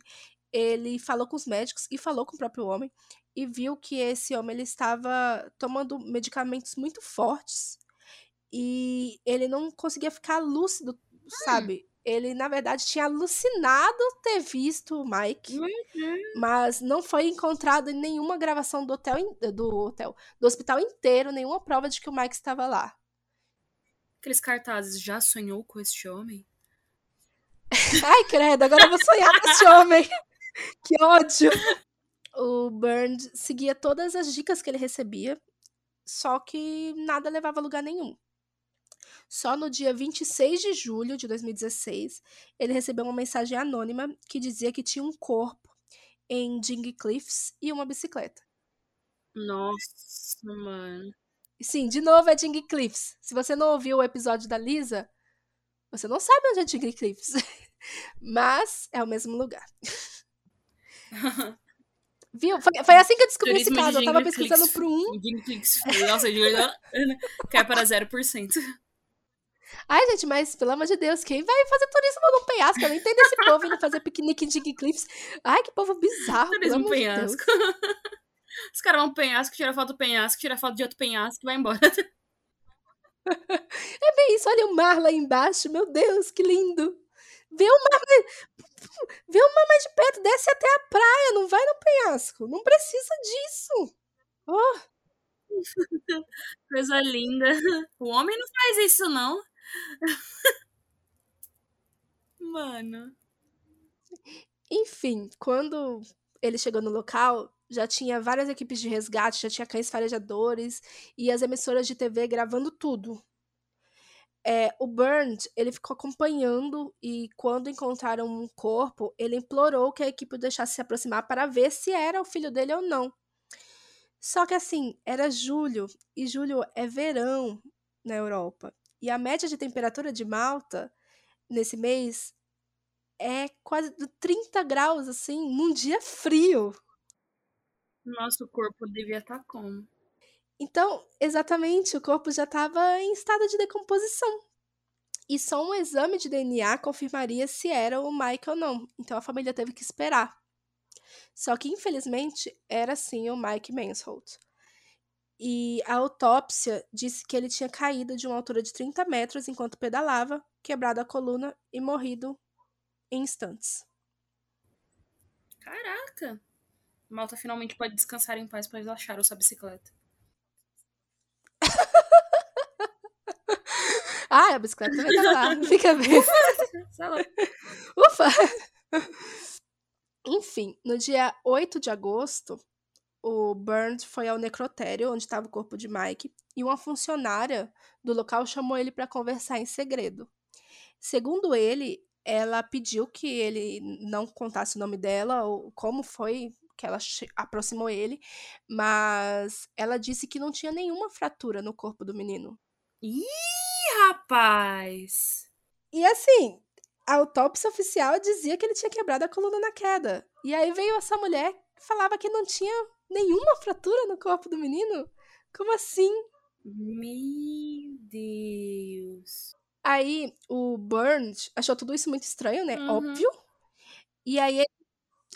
ele 0.52 1.00
falou 1.00 1.28
com 1.28 1.36
os 1.36 1.48
médicos 1.48 1.88
e 1.90 1.98
falou 1.98 2.26
com 2.26 2.36
o 2.36 2.40
próprio 2.40 2.66
homem 2.66 2.92
e 3.36 3.46
viu 3.46 3.76
que 3.76 3.96
esse 3.96 4.36
homem 4.36 4.56
ele 4.56 4.64
estava 4.64 5.52
tomando 5.58 5.98
medicamentos 5.98 6.76
muito 6.76 7.02
fortes 7.02 7.80
e 8.52 9.20
ele 9.26 9.48
não 9.48 9.72
conseguia 9.72 10.12
ficar 10.12 10.38
lúcido, 10.38 10.98
hum. 11.12 11.28
sabe? 11.44 11.90
Ele, 12.06 12.34
na 12.34 12.50
verdade, 12.50 12.86
tinha 12.86 13.06
alucinado 13.06 13.98
ter 14.22 14.42
visto 14.42 15.02
o 15.02 15.10
Mike, 15.10 15.58
uhum. 15.58 16.18
mas 16.36 16.82
não 16.82 17.02
foi 17.02 17.28
encontrado 17.30 17.90
em 17.90 17.94
nenhuma 17.94 18.38
gravação 18.38 18.86
do 18.86 18.94
hotel, 18.94 19.16
do 19.54 19.74
hotel, 19.74 20.16
do 20.38 20.46
hospital 20.46 20.80
inteiro, 20.82 21.32
nenhuma 21.32 21.64
prova 21.64 21.88
de 21.88 22.02
que 22.02 22.10
o 22.10 22.14
Mike 22.14 22.36
estava 22.36 22.68
lá. 22.68 22.94
Aqueles 24.24 24.40
cartazes, 24.40 25.02
já 25.02 25.20
sonhou 25.20 25.66
com 25.66 25.82
este 25.82 26.08
homem? 26.08 26.46
Ai, 28.06 28.24
credo, 28.30 28.64
agora 28.64 28.86
eu 28.86 28.90
vou 28.90 29.04
sonhar 29.04 29.42
com 29.42 29.50
este 29.50 29.66
homem. 29.66 30.10
que 30.88 31.04
ódio. 31.04 31.52
O 32.34 32.70
Burns 32.70 33.30
seguia 33.34 33.76
todas 33.76 34.16
as 34.16 34.34
dicas 34.34 34.62
que 34.62 34.70
ele 34.70 34.78
recebia, 34.78 35.38
só 36.06 36.40
que 36.40 36.94
nada 37.06 37.30
levava 37.30 37.60
a 37.60 37.64
lugar 37.64 37.84
nenhum. 37.84 38.16
Só 39.28 39.58
no 39.58 39.70
dia 39.70 39.94
26 39.94 40.62
de 40.62 40.74
julho 40.74 41.18
de 41.18 41.28
2016, 41.28 42.24
ele 42.58 42.72
recebeu 42.72 43.04
uma 43.04 43.12
mensagem 43.12 43.58
anônima 43.58 44.08
que 44.30 44.40
dizia 44.40 44.72
que 44.72 44.82
tinha 44.82 45.04
um 45.04 45.12
corpo 45.12 45.70
em 46.30 46.62
Ding 46.62 46.94
Cliffs 46.94 47.54
e 47.62 47.74
uma 47.74 47.86
bicicleta. 47.86 48.42
Nossa, 49.36 50.38
mano. 50.46 51.14
Sim, 51.64 51.88
de 51.88 52.02
novo 52.02 52.30
é 52.30 52.36
Ding 52.36 52.62
Cliffs. 52.68 53.16
Se 53.22 53.34
você 53.34 53.56
não 53.56 53.70
ouviu 53.70 53.98
o 53.98 54.04
episódio 54.04 54.50
da 54.50 54.58
Lisa, 54.58 55.10
você 55.90 56.08
não 56.08 56.20
sabe 56.20 56.50
onde 56.50 56.60
é 56.60 56.66
Ding 56.66 56.92
Cliffs. 56.92 57.34
Mas 58.22 58.90
é 58.92 59.02
o 59.02 59.08
mesmo 59.08 59.36
lugar. 59.38 59.66
Viu? 62.34 62.60
Foi, 62.60 62.72
foi, 62.84 62.96
assim 62.96 63.16
que 63.16 63.22
eu 63.22 63.28
descobri 63.28 63.54
Turismo 63.54 63.76
esse 63.76 63.84
caso. 63.84 64.00
Eu 64.00 64.06
tava 64.06 64.24
pesquisando 64.24 64.68
pro 64.70 64.88
um. 64.90 65.22
Nossa, 66.08 66.28
cai 67.52 67.64
para 67.64 67.84
0%. 67.84 68.50
Ai, 69.88 70.06
gente, 70.12 70.26
mas 70.26 70.56
pelo 70.56 70.72
amor 70.72 70.88
de 70.88 70.96
Deus, 70.98 71.24
quem 71.24 71.44
vai 71.44 71.68
fazer 71.68 71.88
turismo 71.88 72.22
num 72.32 72.46
penhasco? 72.46 72.82
Eu 72.82 72.90
não 72.90 72.96
entendo 72.96 73.20
esse 73.20 73.36
povo 73.36 73.66
indo 73.66 73.80
fazer 73.80 74.00
piquenique 74.00 74.46
em 74.46 74.48
Dig 74.48 74.74
Cliffs. 74.74 75.06
Ai, 75.44 75.62
que 75.62 75.72
povo 75.72 75.94
bizarro. 75.96 76.52
Turismo 76.52 76.90
penhasco. 76.90 77.38
De 77.38 78.03
Os 78.74 78.82
caras 78.82 79.02
vão 79.02 79.14
pro 79.14 79.24
penhasco, 79.24 79.56
tira 79.56 79.74
foto 79.74 79.90
do 79.90 79.98
penhasco, 79.98 80.40
tira 80.42 80.58
foto 80.58 80.76
de 80.76 80.84
outro 80.84 80.98
penhasco 80.98 81.40
e 81.44 81.48
vai 81.48 81.56
embora. 81.56 81.80
É 84.02 84.16
bem 84.16 84.36
isso, 84.36 84.50
olha 84.50 84.66
o 84.68 84.76
mar 84.76 85.00
lá 85.00 85.12
embaixo, 85.12 85.70
meu 85.72 85.92
Deus, 85.92 86.32
que 86.32 86.44
lindo. 86.44 86.98
Vê 87.52 87.66
o 87.66 87.80
mar, 87.92 88.02
vê 89.30 89.40
o 89.40 89.56
mar 89.56 89.66
mais 89.68 89.84
de 89.84 89.90
perto, 89.96 90.22
desce 90.24 90.50
até 90.50 90.68
a 90.76 90.80
praia, 90.90 91.32
não 91.34 91.48
vai 91.48 91.64
no 91.66 91.76
penhasco. 91.84 92.48
Não 92.48 92.64
precisa 92.64 93.14
disso. 93.24 93.96
Oh. 94.48 94.80
Coisa 96.72 97.02
linda. 97.02 97.48
O 98.00 98.10
homem 98.10 98.38
não 98.38 98.48
faz 98.48 98.78
isso, 98.92 99.10
não. 99.10 99.42
Mano. 102.54 103.16
Enfim, 104.72 105.30
quando 105.40 106.02
ele 106.42 106.58
chegou 106.58 106.82
no 106.82 106.90
local, 106.90 107.54
já 107.74 107.88
tinha 107.88 108.22
várias 108.22 108.50
equipes 108.50 108.80
de 108.80 108.90
resgate, 108.90 109.42
já 109.42 109.50
tinha 109.50 109.66
cães 109.66 109.90
farejadores 109.90 110.82
e 111.18 111.32
as 111.32 111.42
emissoras 111.42 111.88
de 111.88 111.96
TV 111.96 112.28
gravando 112.28 112.72
tudo. 112.72 113.24
É, 114.46 114.76
o 114.78 114.86
Burns, 114.86 115.48
ele 115.56 115.72
ficou 115.72 115.94
acompanhando 115.94 116.94
e 117.02 117.30
quando 117.38 117.70
encontraram 117.70 118.28
um 118.28 118.48
corpo, 118.56 119.14
ele 119.18 119.38
implorou 119.38 119.94
que 119.94 120.04
a 120.04 120.08
equipe 120.08 120.36
o 120.36 120.40
deixasse 120.40 120.76
se 120.76 120.82
aproximar 120.82 121.26
para 121.28 121.46
ver 121.46 121.72
se 121.72 121.92
era 121.92 122.22
o 122.22 122.26
filho 122.26 122.52
dele 122.52 122.74
ou 122.74 122.82
não. 122.82 123.12
Só 124.20 124.46
que 124.46 124.54
assim, 124.54 124.98
era 125.06 125.30
julho 125.30 125.88
e 126.16 126.28
julho 126.28 126.62
é 126.76 126.88
verão 126.88 127.62
na 128.04 128.16
Europa. 128.16 128.74
E 129.02 129.10
a 129.10 129.18
média 129.18 129.48
de 129.48 129.58
temperatura 129.58 130.12
de 130.12 130.26
Malta 130.26 130.92
nesse 131.50 131.78
mês 131.78 132.34
é 133.20 133.48
quase 133.64 133.94
30 134.20 134.64
graus, 134.64 135.08
assim, 135.08 135.56
num 135.56 135.74
dia 135.74 136.02
frio. 136.02 136.74
Nosso 138.06 138.48
corpo 138.48 138.86
devia 138.86 139.20
estar 139.20 139.40
tá 139.40 139.46
como? 139.48 139.88
Então, 140.60 141.08
exatamente, 141.20 141.98
o 141.98 142.02
corpo 142.02 142.32
já 142.32 142.44
estava 142.44 143.00
em 143.00 143.14
estado 143.14 143.48
de 143.48 143.58
decomposição. 143.58 144.42
E 145.28 145.40
só 145.40 145.66
um 145.66 145.74
exame 145.74 146.18
de 146.18 146.30
DNA 146.30 146.78
confirmaria 146.78 147.48
se 147.48 147.70
era 147.70 148.02
o 148.02 148.12
Mike 148.12 148.50
ou 148.50 148.56
não. 148.56 148.88
Então 149.00 149.18
a 149.18 149.22
família 149.22 149.54
teve 149.54 149.72
que 149.72 149.82
esperar. 149.82 150.38
Só 151.34 151.56
que, 151.58 151.70
infelizmente, 151.70 152.56
era 152.68 152.96
sim 152.96 153.30
o 153.30 153.38
Mike 153.38 153.72
Mansholt. 153.72 154.38
E 155.40 155.82
a 155.86 155.96
autópsia 155.96 156.86
disse 156.92 157.26
que 157.26 157.36
ele 157.36 157.50
tinha 157.50 157.70
caído 157.70 158.16
de 158.16 158.28
uma 158.28 158.36
altura 158.36 158.62
de 158.62 158.72
30 158.72 159.06
metros 159.06 159.48
enquanto 159.48 159.78
pedalava, 159.78 160.44
quebrado 160.62 161.02
a 161.02 161.06
coluna 161.06 161.58
e 161.72 161.82
morrido 161.82 162.40
em 163.12 163.24
instantes. 163.24 163.86
Caraca! 165.60 166.42
Malta 167.14 167.38
finalmente 167.38 167.76
pode 167.76 167.94
descansar 167.96 168.40
em 168.40 168.48
paz, 168.48 168.66
pois 168.68 168.88
acharam 168.88 169.24
sua 169.24 169.38
bicicleta. 169.38 169.92
ah, 174.30 174.56
a 174.56 174.60
bicicleta 174.60 174.96
vai 174.96 175.06
estar 175.06 175.32
lá. 175.32 175.56
Fica 175.64 175.94
bem. 175.94 176.20
Ufa! 177.96 178.26
Enfim, 180.26 180.76
no 180.84 180.98
dia 180.98 181.36
8 181.46 181.80
de 181.80 181.92
agosto, 181.92 182.60
o 183.22 183.54
Burns 183.54 184.04
foi 184.04 184.28
ao 184.28 184.40
necrotério 184.40 185.12
onde 185.12 185.24
estava 185.24 185.46
o 185.46 185.52
corpo 185.52 185.78
de 185.78 185.88
Mike 185.88 186.34
e 186.58 186.64
uma 186.64 186.78
funcionária 186.78 187.72
do 188.04 188.12
local 188.14 188.44
chamou 188.46 188.78
ele 188.78 188.92
para 188.92 189.06
conversar 189.06 189.60
em 189.60 189.66
segredo. 189.66 190.28
Segundo 191.00 191.54
ele, 191.54 192.04
ela 192.26 192.64
pediu 192.64 193.06
que 193.06 193.28
ele 193.28 193.80
não 194.02 194.26
contasse 194.26 194.78
o 194.78 194.80
nome 194.80 194.98
dela 194.98 195.44
ou 195.44 195.72
como 195.74 196.02
foi 196.02 196.56
que 196.76 196.86
ela 196.86 196.98
aproximou 197.36 197.90
ele, 197.90 198.20
mas 198.70 199.68
ela 199.78 199.98
disse 199.98 200.28
que 200.28 200.40
não 200.40 200.52
tinha 200.52 200.72
nenhuma 200.72 201.10
fratura 201.10 201.62
no 201.62 201.74
corpo 201.74 202.04
do 202.04 202.14
menino. 202.14 202.60
Ih, 203.02 203.24
rapaz! 204.08 205.50
E 205.92 206.06
assim, 206.06 206.62
a 207.06 207.16
autópsia 207.16 207.70
oficial 207.70 208.20
dizia 208.20 208.58
que 208.58 208.66
ele 208.66 208.74
tinha 208.74 208.90
quebrado 208.90 209.26
a 209.26 209.30
coluna 209.30 209.60
na 209.60 209.72
queda. 209.72 210.28
E 210.44 210.54
aí 210.54 210.72
veio 210.74 210.96
essa 210.96 211.18
mulher 211.18 211.54
que 211.76 211.86
falava 211.86 212.18
que 212.18 212.30
não 212.30 212.46
tinha 212.46 212.74
nenhuma 213.10 213.56
fratura 213.58 214.08
no 214.08 214.18
corpo 214.18 214.50
do 214.50 214.58
menino? 214.58 215.10
Como 215.56 215.74
assim? 215.74 216.12
Meu 216.64 217.98
Deus. 218.10 219.54
Aí 219.84 220.34
o 220.48 220.78
Burns 220.78 221.52
achou 221.56 221.76
tudo 221.76 221.94
isso 221.94 222.10
muito 222.10 222.24
estranho, 222.24 222.66
né? 222.66 222.78
Uhum. 222.78 222.90
Óbvio. 222.90 223.30
E 224.26 224.40
aí 224.40 224.60
ele 224.60 224.83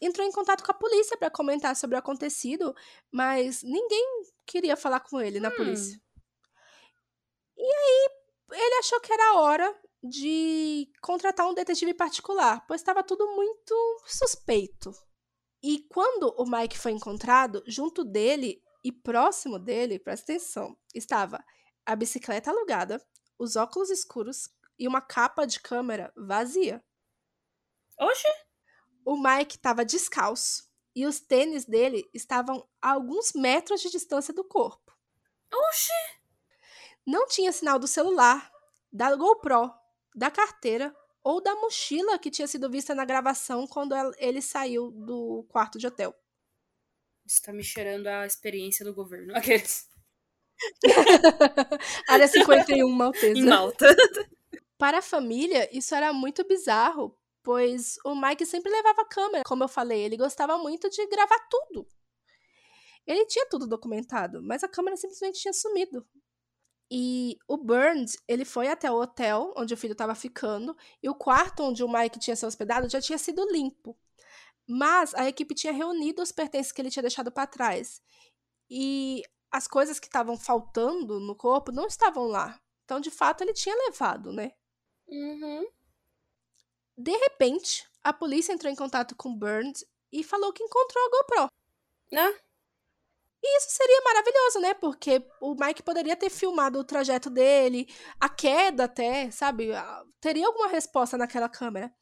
entrou 0.02 0.26
em 0.26 0.32
contato 0.32 0.64
com 0.64 0.72
a 0.72 0.76
polícia 0.76 1.18
para 1.18 1.32
comentar 1.32 1.76
sobre 1.76 1.96
o 1.96 2.00
acontecido, 2.00 2.76
mas 3.12 3.64
ninguém 3.64 4.24
queria 4.46 4.76
falar 4.76 5.00
com 5.02 5.20
ele 5.22 5.40
na 5.40 5.50
hum. 5.50 5.56
polícia. 5.56 6.00
E 7.58 7.64
aí 7.64 8.10
ele 8.52 8.76
achou 8.76 9.00
que 9.02 9.12
era 9.12 9.40
hora 9.40 9.76
de 10.04 10.92
contratar 11.02 11.48
um 11.48 11.54
detetive 11.54 11.94
particular, 11.94 12.66
pois 12.68 12.82
estava 12.82 13.04
tudo 13.04 13.28
muito 13.36 14.02
suspeito. 14.06 14.92
E 15.62 15.80
quando 15.90 16.34
o 16.38 16.46
Mike 16.46 16.78
foi 16.78 16.92
encontrado, 16.92 17.64
junto 17.66 18.04
dele 18.04 18.62
e 18.84 18.92
próximo 18.92 19.58
dele, 19.58 20.00
presta 20.00 20.34
atenção, 20.34 20.78
estava 20.94 21.44
a 21.86 21.96
bicicleta 21.96 22.52
alugada, 22.52 23.04
os 23.40 23.56
óculos 23.56 23.90
escuros 23.90 24.50
e 24.78 24.88
uma 24.88 25.02
capa 25.02 25.46
de 25.46 25.60
câmera 25.60 26.14
vazia. 26.16 26.84
Oxe! 28.00 28.47
O 29.08 29.16
Mike 29.16 29.56
estava 29.56 29.86
descalço 29.86 30.70
e 30.94 31.06
os 31.06 31.18
tênis 31.18 31.64
dele 31.64 32.10
estavam 32.14 32.68
a 32.82 32.92
alguns 32.92 33.32
metros 33.32 33.80
de 33.80 33.90
distância 33.90 34.34
do 34.34 34.44
corpo. 34.44 34.94
Oxe! 35.50 35.94
Não 37.06 37.26
tinha 37.26 37.54
sinal 37.54 37.80
do 37.80 37.88
celular, 37.88 38.52
da 38.92 39.16
GoPro, 39.16 39.72
da 40.14 40.30
carteira 40.30 40.94
ou 41.24 41.42
da 41.42 41.56
mochila 41.56 42.20
que 42.20 42.30
tinha 42.30 42.50
sido 42.50 42.70
vista 42.70 42.94
na 42.94 43.06
gravação 43.06 43.66
quando 43.66 43.96
ele 44.18 44.42
saiu 44.42 44.92
do 44.92 45.46
quarto 45.48 45.80
de 45.80 45.88
hotel. 45.88 46.14
Está 47.26 47.54
me 47.54 47.64
cheirando 47.64 48.08
a 48.08 48.26
experiência 48.26 48.84
do 48.84 48.94
governo. 48.94 49.34
Aqueles. 49.38 49.88
Área 52.10 52.28
51, 52.28 52.90
Maltesa. 52.90 53.40
Em 53.40 53.46
Malta. 53.46 53.86
Para 54.78 54.98
a 54.98 55.02
família, 55.02 55.70
isso 55.72 55.96
era 55.96 56.12
muito 56.12 56.46
bizarro, 56.46 57.18
pois 57.48 57.98
o 58.04 58.14
Mike 58.14 58.46
sempre 58.46 58.70
levava 58.70 59.06
câmera. 59.06 59.46
Como 59.46 59.64
eu 59.64 59.70
falei, 59.70 60.02
ele 60.02 60.18
gostava 60.18 60.58
muito 60.58 60.90
de 60.90 61.08
gravar 61.08 61.40
tudo. 61.50 61.88
Ele 63.06 63.26
tinha 63.26 63.48
tudo 63.50 63.66
documentado, 63.66 64.44
mas 64.44 64.66
a 64.66 64.68
câmera 64.68 64.98
simplesmente 64.98 65.40
tinha 65.40 65.54
sumido. 65.54 66.06
E 66.92 67.38
o 67.48 67.56
Burns, 67.56 68.18
ele 68.28 68.44
foi 68.44 68.68
até 68.68 68.92
o 68.92 69.00
hotel 69.00 69.54
onde 69.56 69.74
o 69.74 69.78
filho 69.78 69.94
estava 69.94 70.14
ficando, 70.14 70.76
e 71.02 71.08
o 71.08 71.16
quarto 71.16 71.64
onde 71.64 71.86
o 71.86 71.88
Mike 71.90 72.20
tinha 72.20 72.36
se 72.36 72.46
hospedado 72.46 72.90
já 72.90 73.00
tinha 73.00 73.18
sido 73.18 73.50
limpo. 73.50 73.98
Mas 74.68 75.16
a 75.16 75.26
equipe 75.26 75.56
tinha 75.56 75.72
reunido 75.72 76.22
os 76.22 76.34
pertences 76.34 76.74
que 76.74 76.82
ele 76.82 76.92
tinha 76.92 77.04
deixado 77.04 77.32
para 77.32 77.48
trás. 77.48 78.02
E 78.70 79.24
as 79.50 79.70
coisas 79.70 80.02
que 80.02 80.08
estavam 80.08 80.36
faltando 80.36 81.18
no 81.18 81.34
corpo 81.34 81.72
não 81.72 81.88
estavam 81.88 82.26
lá. 82.26 82.60
Então, 82.84 83.00
de 83.00 83.10
fato, 83.10 83.42
ele 83.42 83.54
tinha 83.54 83.74
levado, 83.86 84.34
né? 84.34 84.52
Uhum. 85.08 85.66
De 86.98 87.12
repente, 87.16 87.88
a 88.04 88.12
polícia 88.12 88.54
entrou 88.54 88.72
em 88.72 88.76
contato 88.76 89.16
com 89.16 89.36
Burns 89.36 89.86
e 90.12 90.24
falou 90.24 90.52
que 90.52 90.64
encontrou 90.64 91.06
a 91.06 91.10
GoPro. 91.10 91.52
Ah, 92.16 92.34
E 93.44 93.58
isso 93.58 93.70
seria 93.70 94.02
maravilhoso, 94.04 94.60
né? 94.60 94.74
Porque 94.74 95.24
o 95.40 95.56
Mike 95.56 95.84
poderia 95.84 96.16
ter 96.16 96.30
filmado 96.30 96.80
o 96.80 96.84
trajeto 96.84 97.30
dele, 97.30 97.88
a 98.20 98.28
queda 98.28 98.86
até, 98.86 99.30
sabe? 99.32 99.70
Teria 100.20 100.48
alguma 100.48 100.68
resposta 100.68 101.18
naquela 101.18 101.48
câmera. 101.48 101.94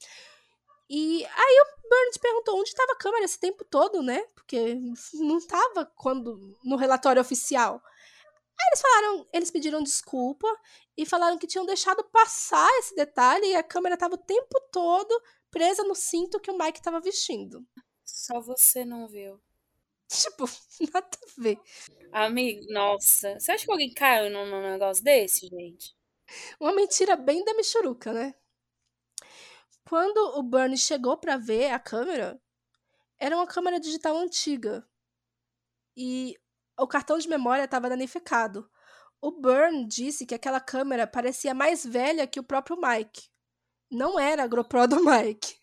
E 0.90 1.26
aí 1.26 1.62
o 1.62 1.90
Burns 1.90 2.18
perguntou 2.18 2.60
onde 2.60 2.70
estava 2.70 2.94
a 2.94 2.98
câmera 2.98 3.26
esse 3.26 3.40
tempo 3.40 3.66
todo, 3.66 4.02
né? 4.02 4.22
Porque 4.36 4.76
não 5.14 5.38
estava 5.38 5.86
quando 5.96 6.40
no 6.64 6.76
relatório 6.78 7.22
oficial. 7.22 7.82
Aí 8.66 8.70
eles 8.70 8.82
falaram, 8.82 9.28
eles 9.32 9.52
pediram 9.52 9.84
desculpa 9.84 10.48
e 10.98 11.06
falaram 11.06 11.38
que 11.38 11.46
tinham 11.46 11.66
deixado 11.66 12.04
passar 12.06 12.70
esse 12.80 12.96
detalhe 12.96 13.48
e 13.48 13.56
a 13.56 13.64
câmera 13.64 13.94
estava 13.94 14.16
o 14.16 14.18
tempo 14.18 14.60
todo 14.72 15.22
presa 15.52 15.84
no 15.84 15.94
cinto 15.94 16.40
que 16.40 16.50
o 16.50 16.58
Mike 16.58 16.80
estava 16.80 17.00
vestindo. 17.00 17.66
só 18.04 18.42
você 18.42 18.84
não 18.84 19.08
viu. 19.08 19.40
Tipo, 20.08 20.46
nada 20.94 21.10
a 21.10 21.42
ver. 21.42 21.60
Amigo, 22.12 22.72
nossa. 22.72 23.40
Você 23.40 23.52
acha 23.52 23.66
que 23.66 23.72
alguém 23.72 23.94
caiu 23.94 24.32
num, 24.32 24.46
num 24.46 24.62
negócio 24.62 25.04
desse, 25.04 25.48
gente? 25.48 25.96
Uma 26.60 26.74
mentira 26.74 27.16
bem 27.16 27.44
da 27.44 27.54
Michuruca, 27.54 28.14
né? 28.14 28.36
Quando 29.88 30.18
o 30.40 30.44
Bernie 30.44 30.78
chegou 30.78 31.18
pra 31.18 31.38
ver 31.38 31.72
a 31.72 31.80
câmera, 31.80 32.42
era 33.20 33.36
uma 33.36 33.48
câmera 33.48 33.80
digital 33.80 34.18
antiga. 34.18 34.88
E 35.96 36.36
o 36.78 36.88
cartão 36.88 37.18
de 37.18 37.28
memória 37.28 37.64
estava 37.66 37.90
danificado. 37.90 38.70
O 39.22 39.32
Burn 39.32 39.88
disse 39.88 40.26
que 40.26 40.36
aquela 40.36 40.60
câmera 40.60 41.08
parecia 41.08 41.54
mais 41.54 41.86
velha 41.86 42.28
que 42.28 42.40
o 42.40 42.44
próprio 42.44 42.78
Mike. 42.80 43.30
Não 43.92 44.20
era 44.20 44.44
a 44.44 44.48
GoPro 44.48 44.88
do 44.88 45.04
Mike. 45.04 45.58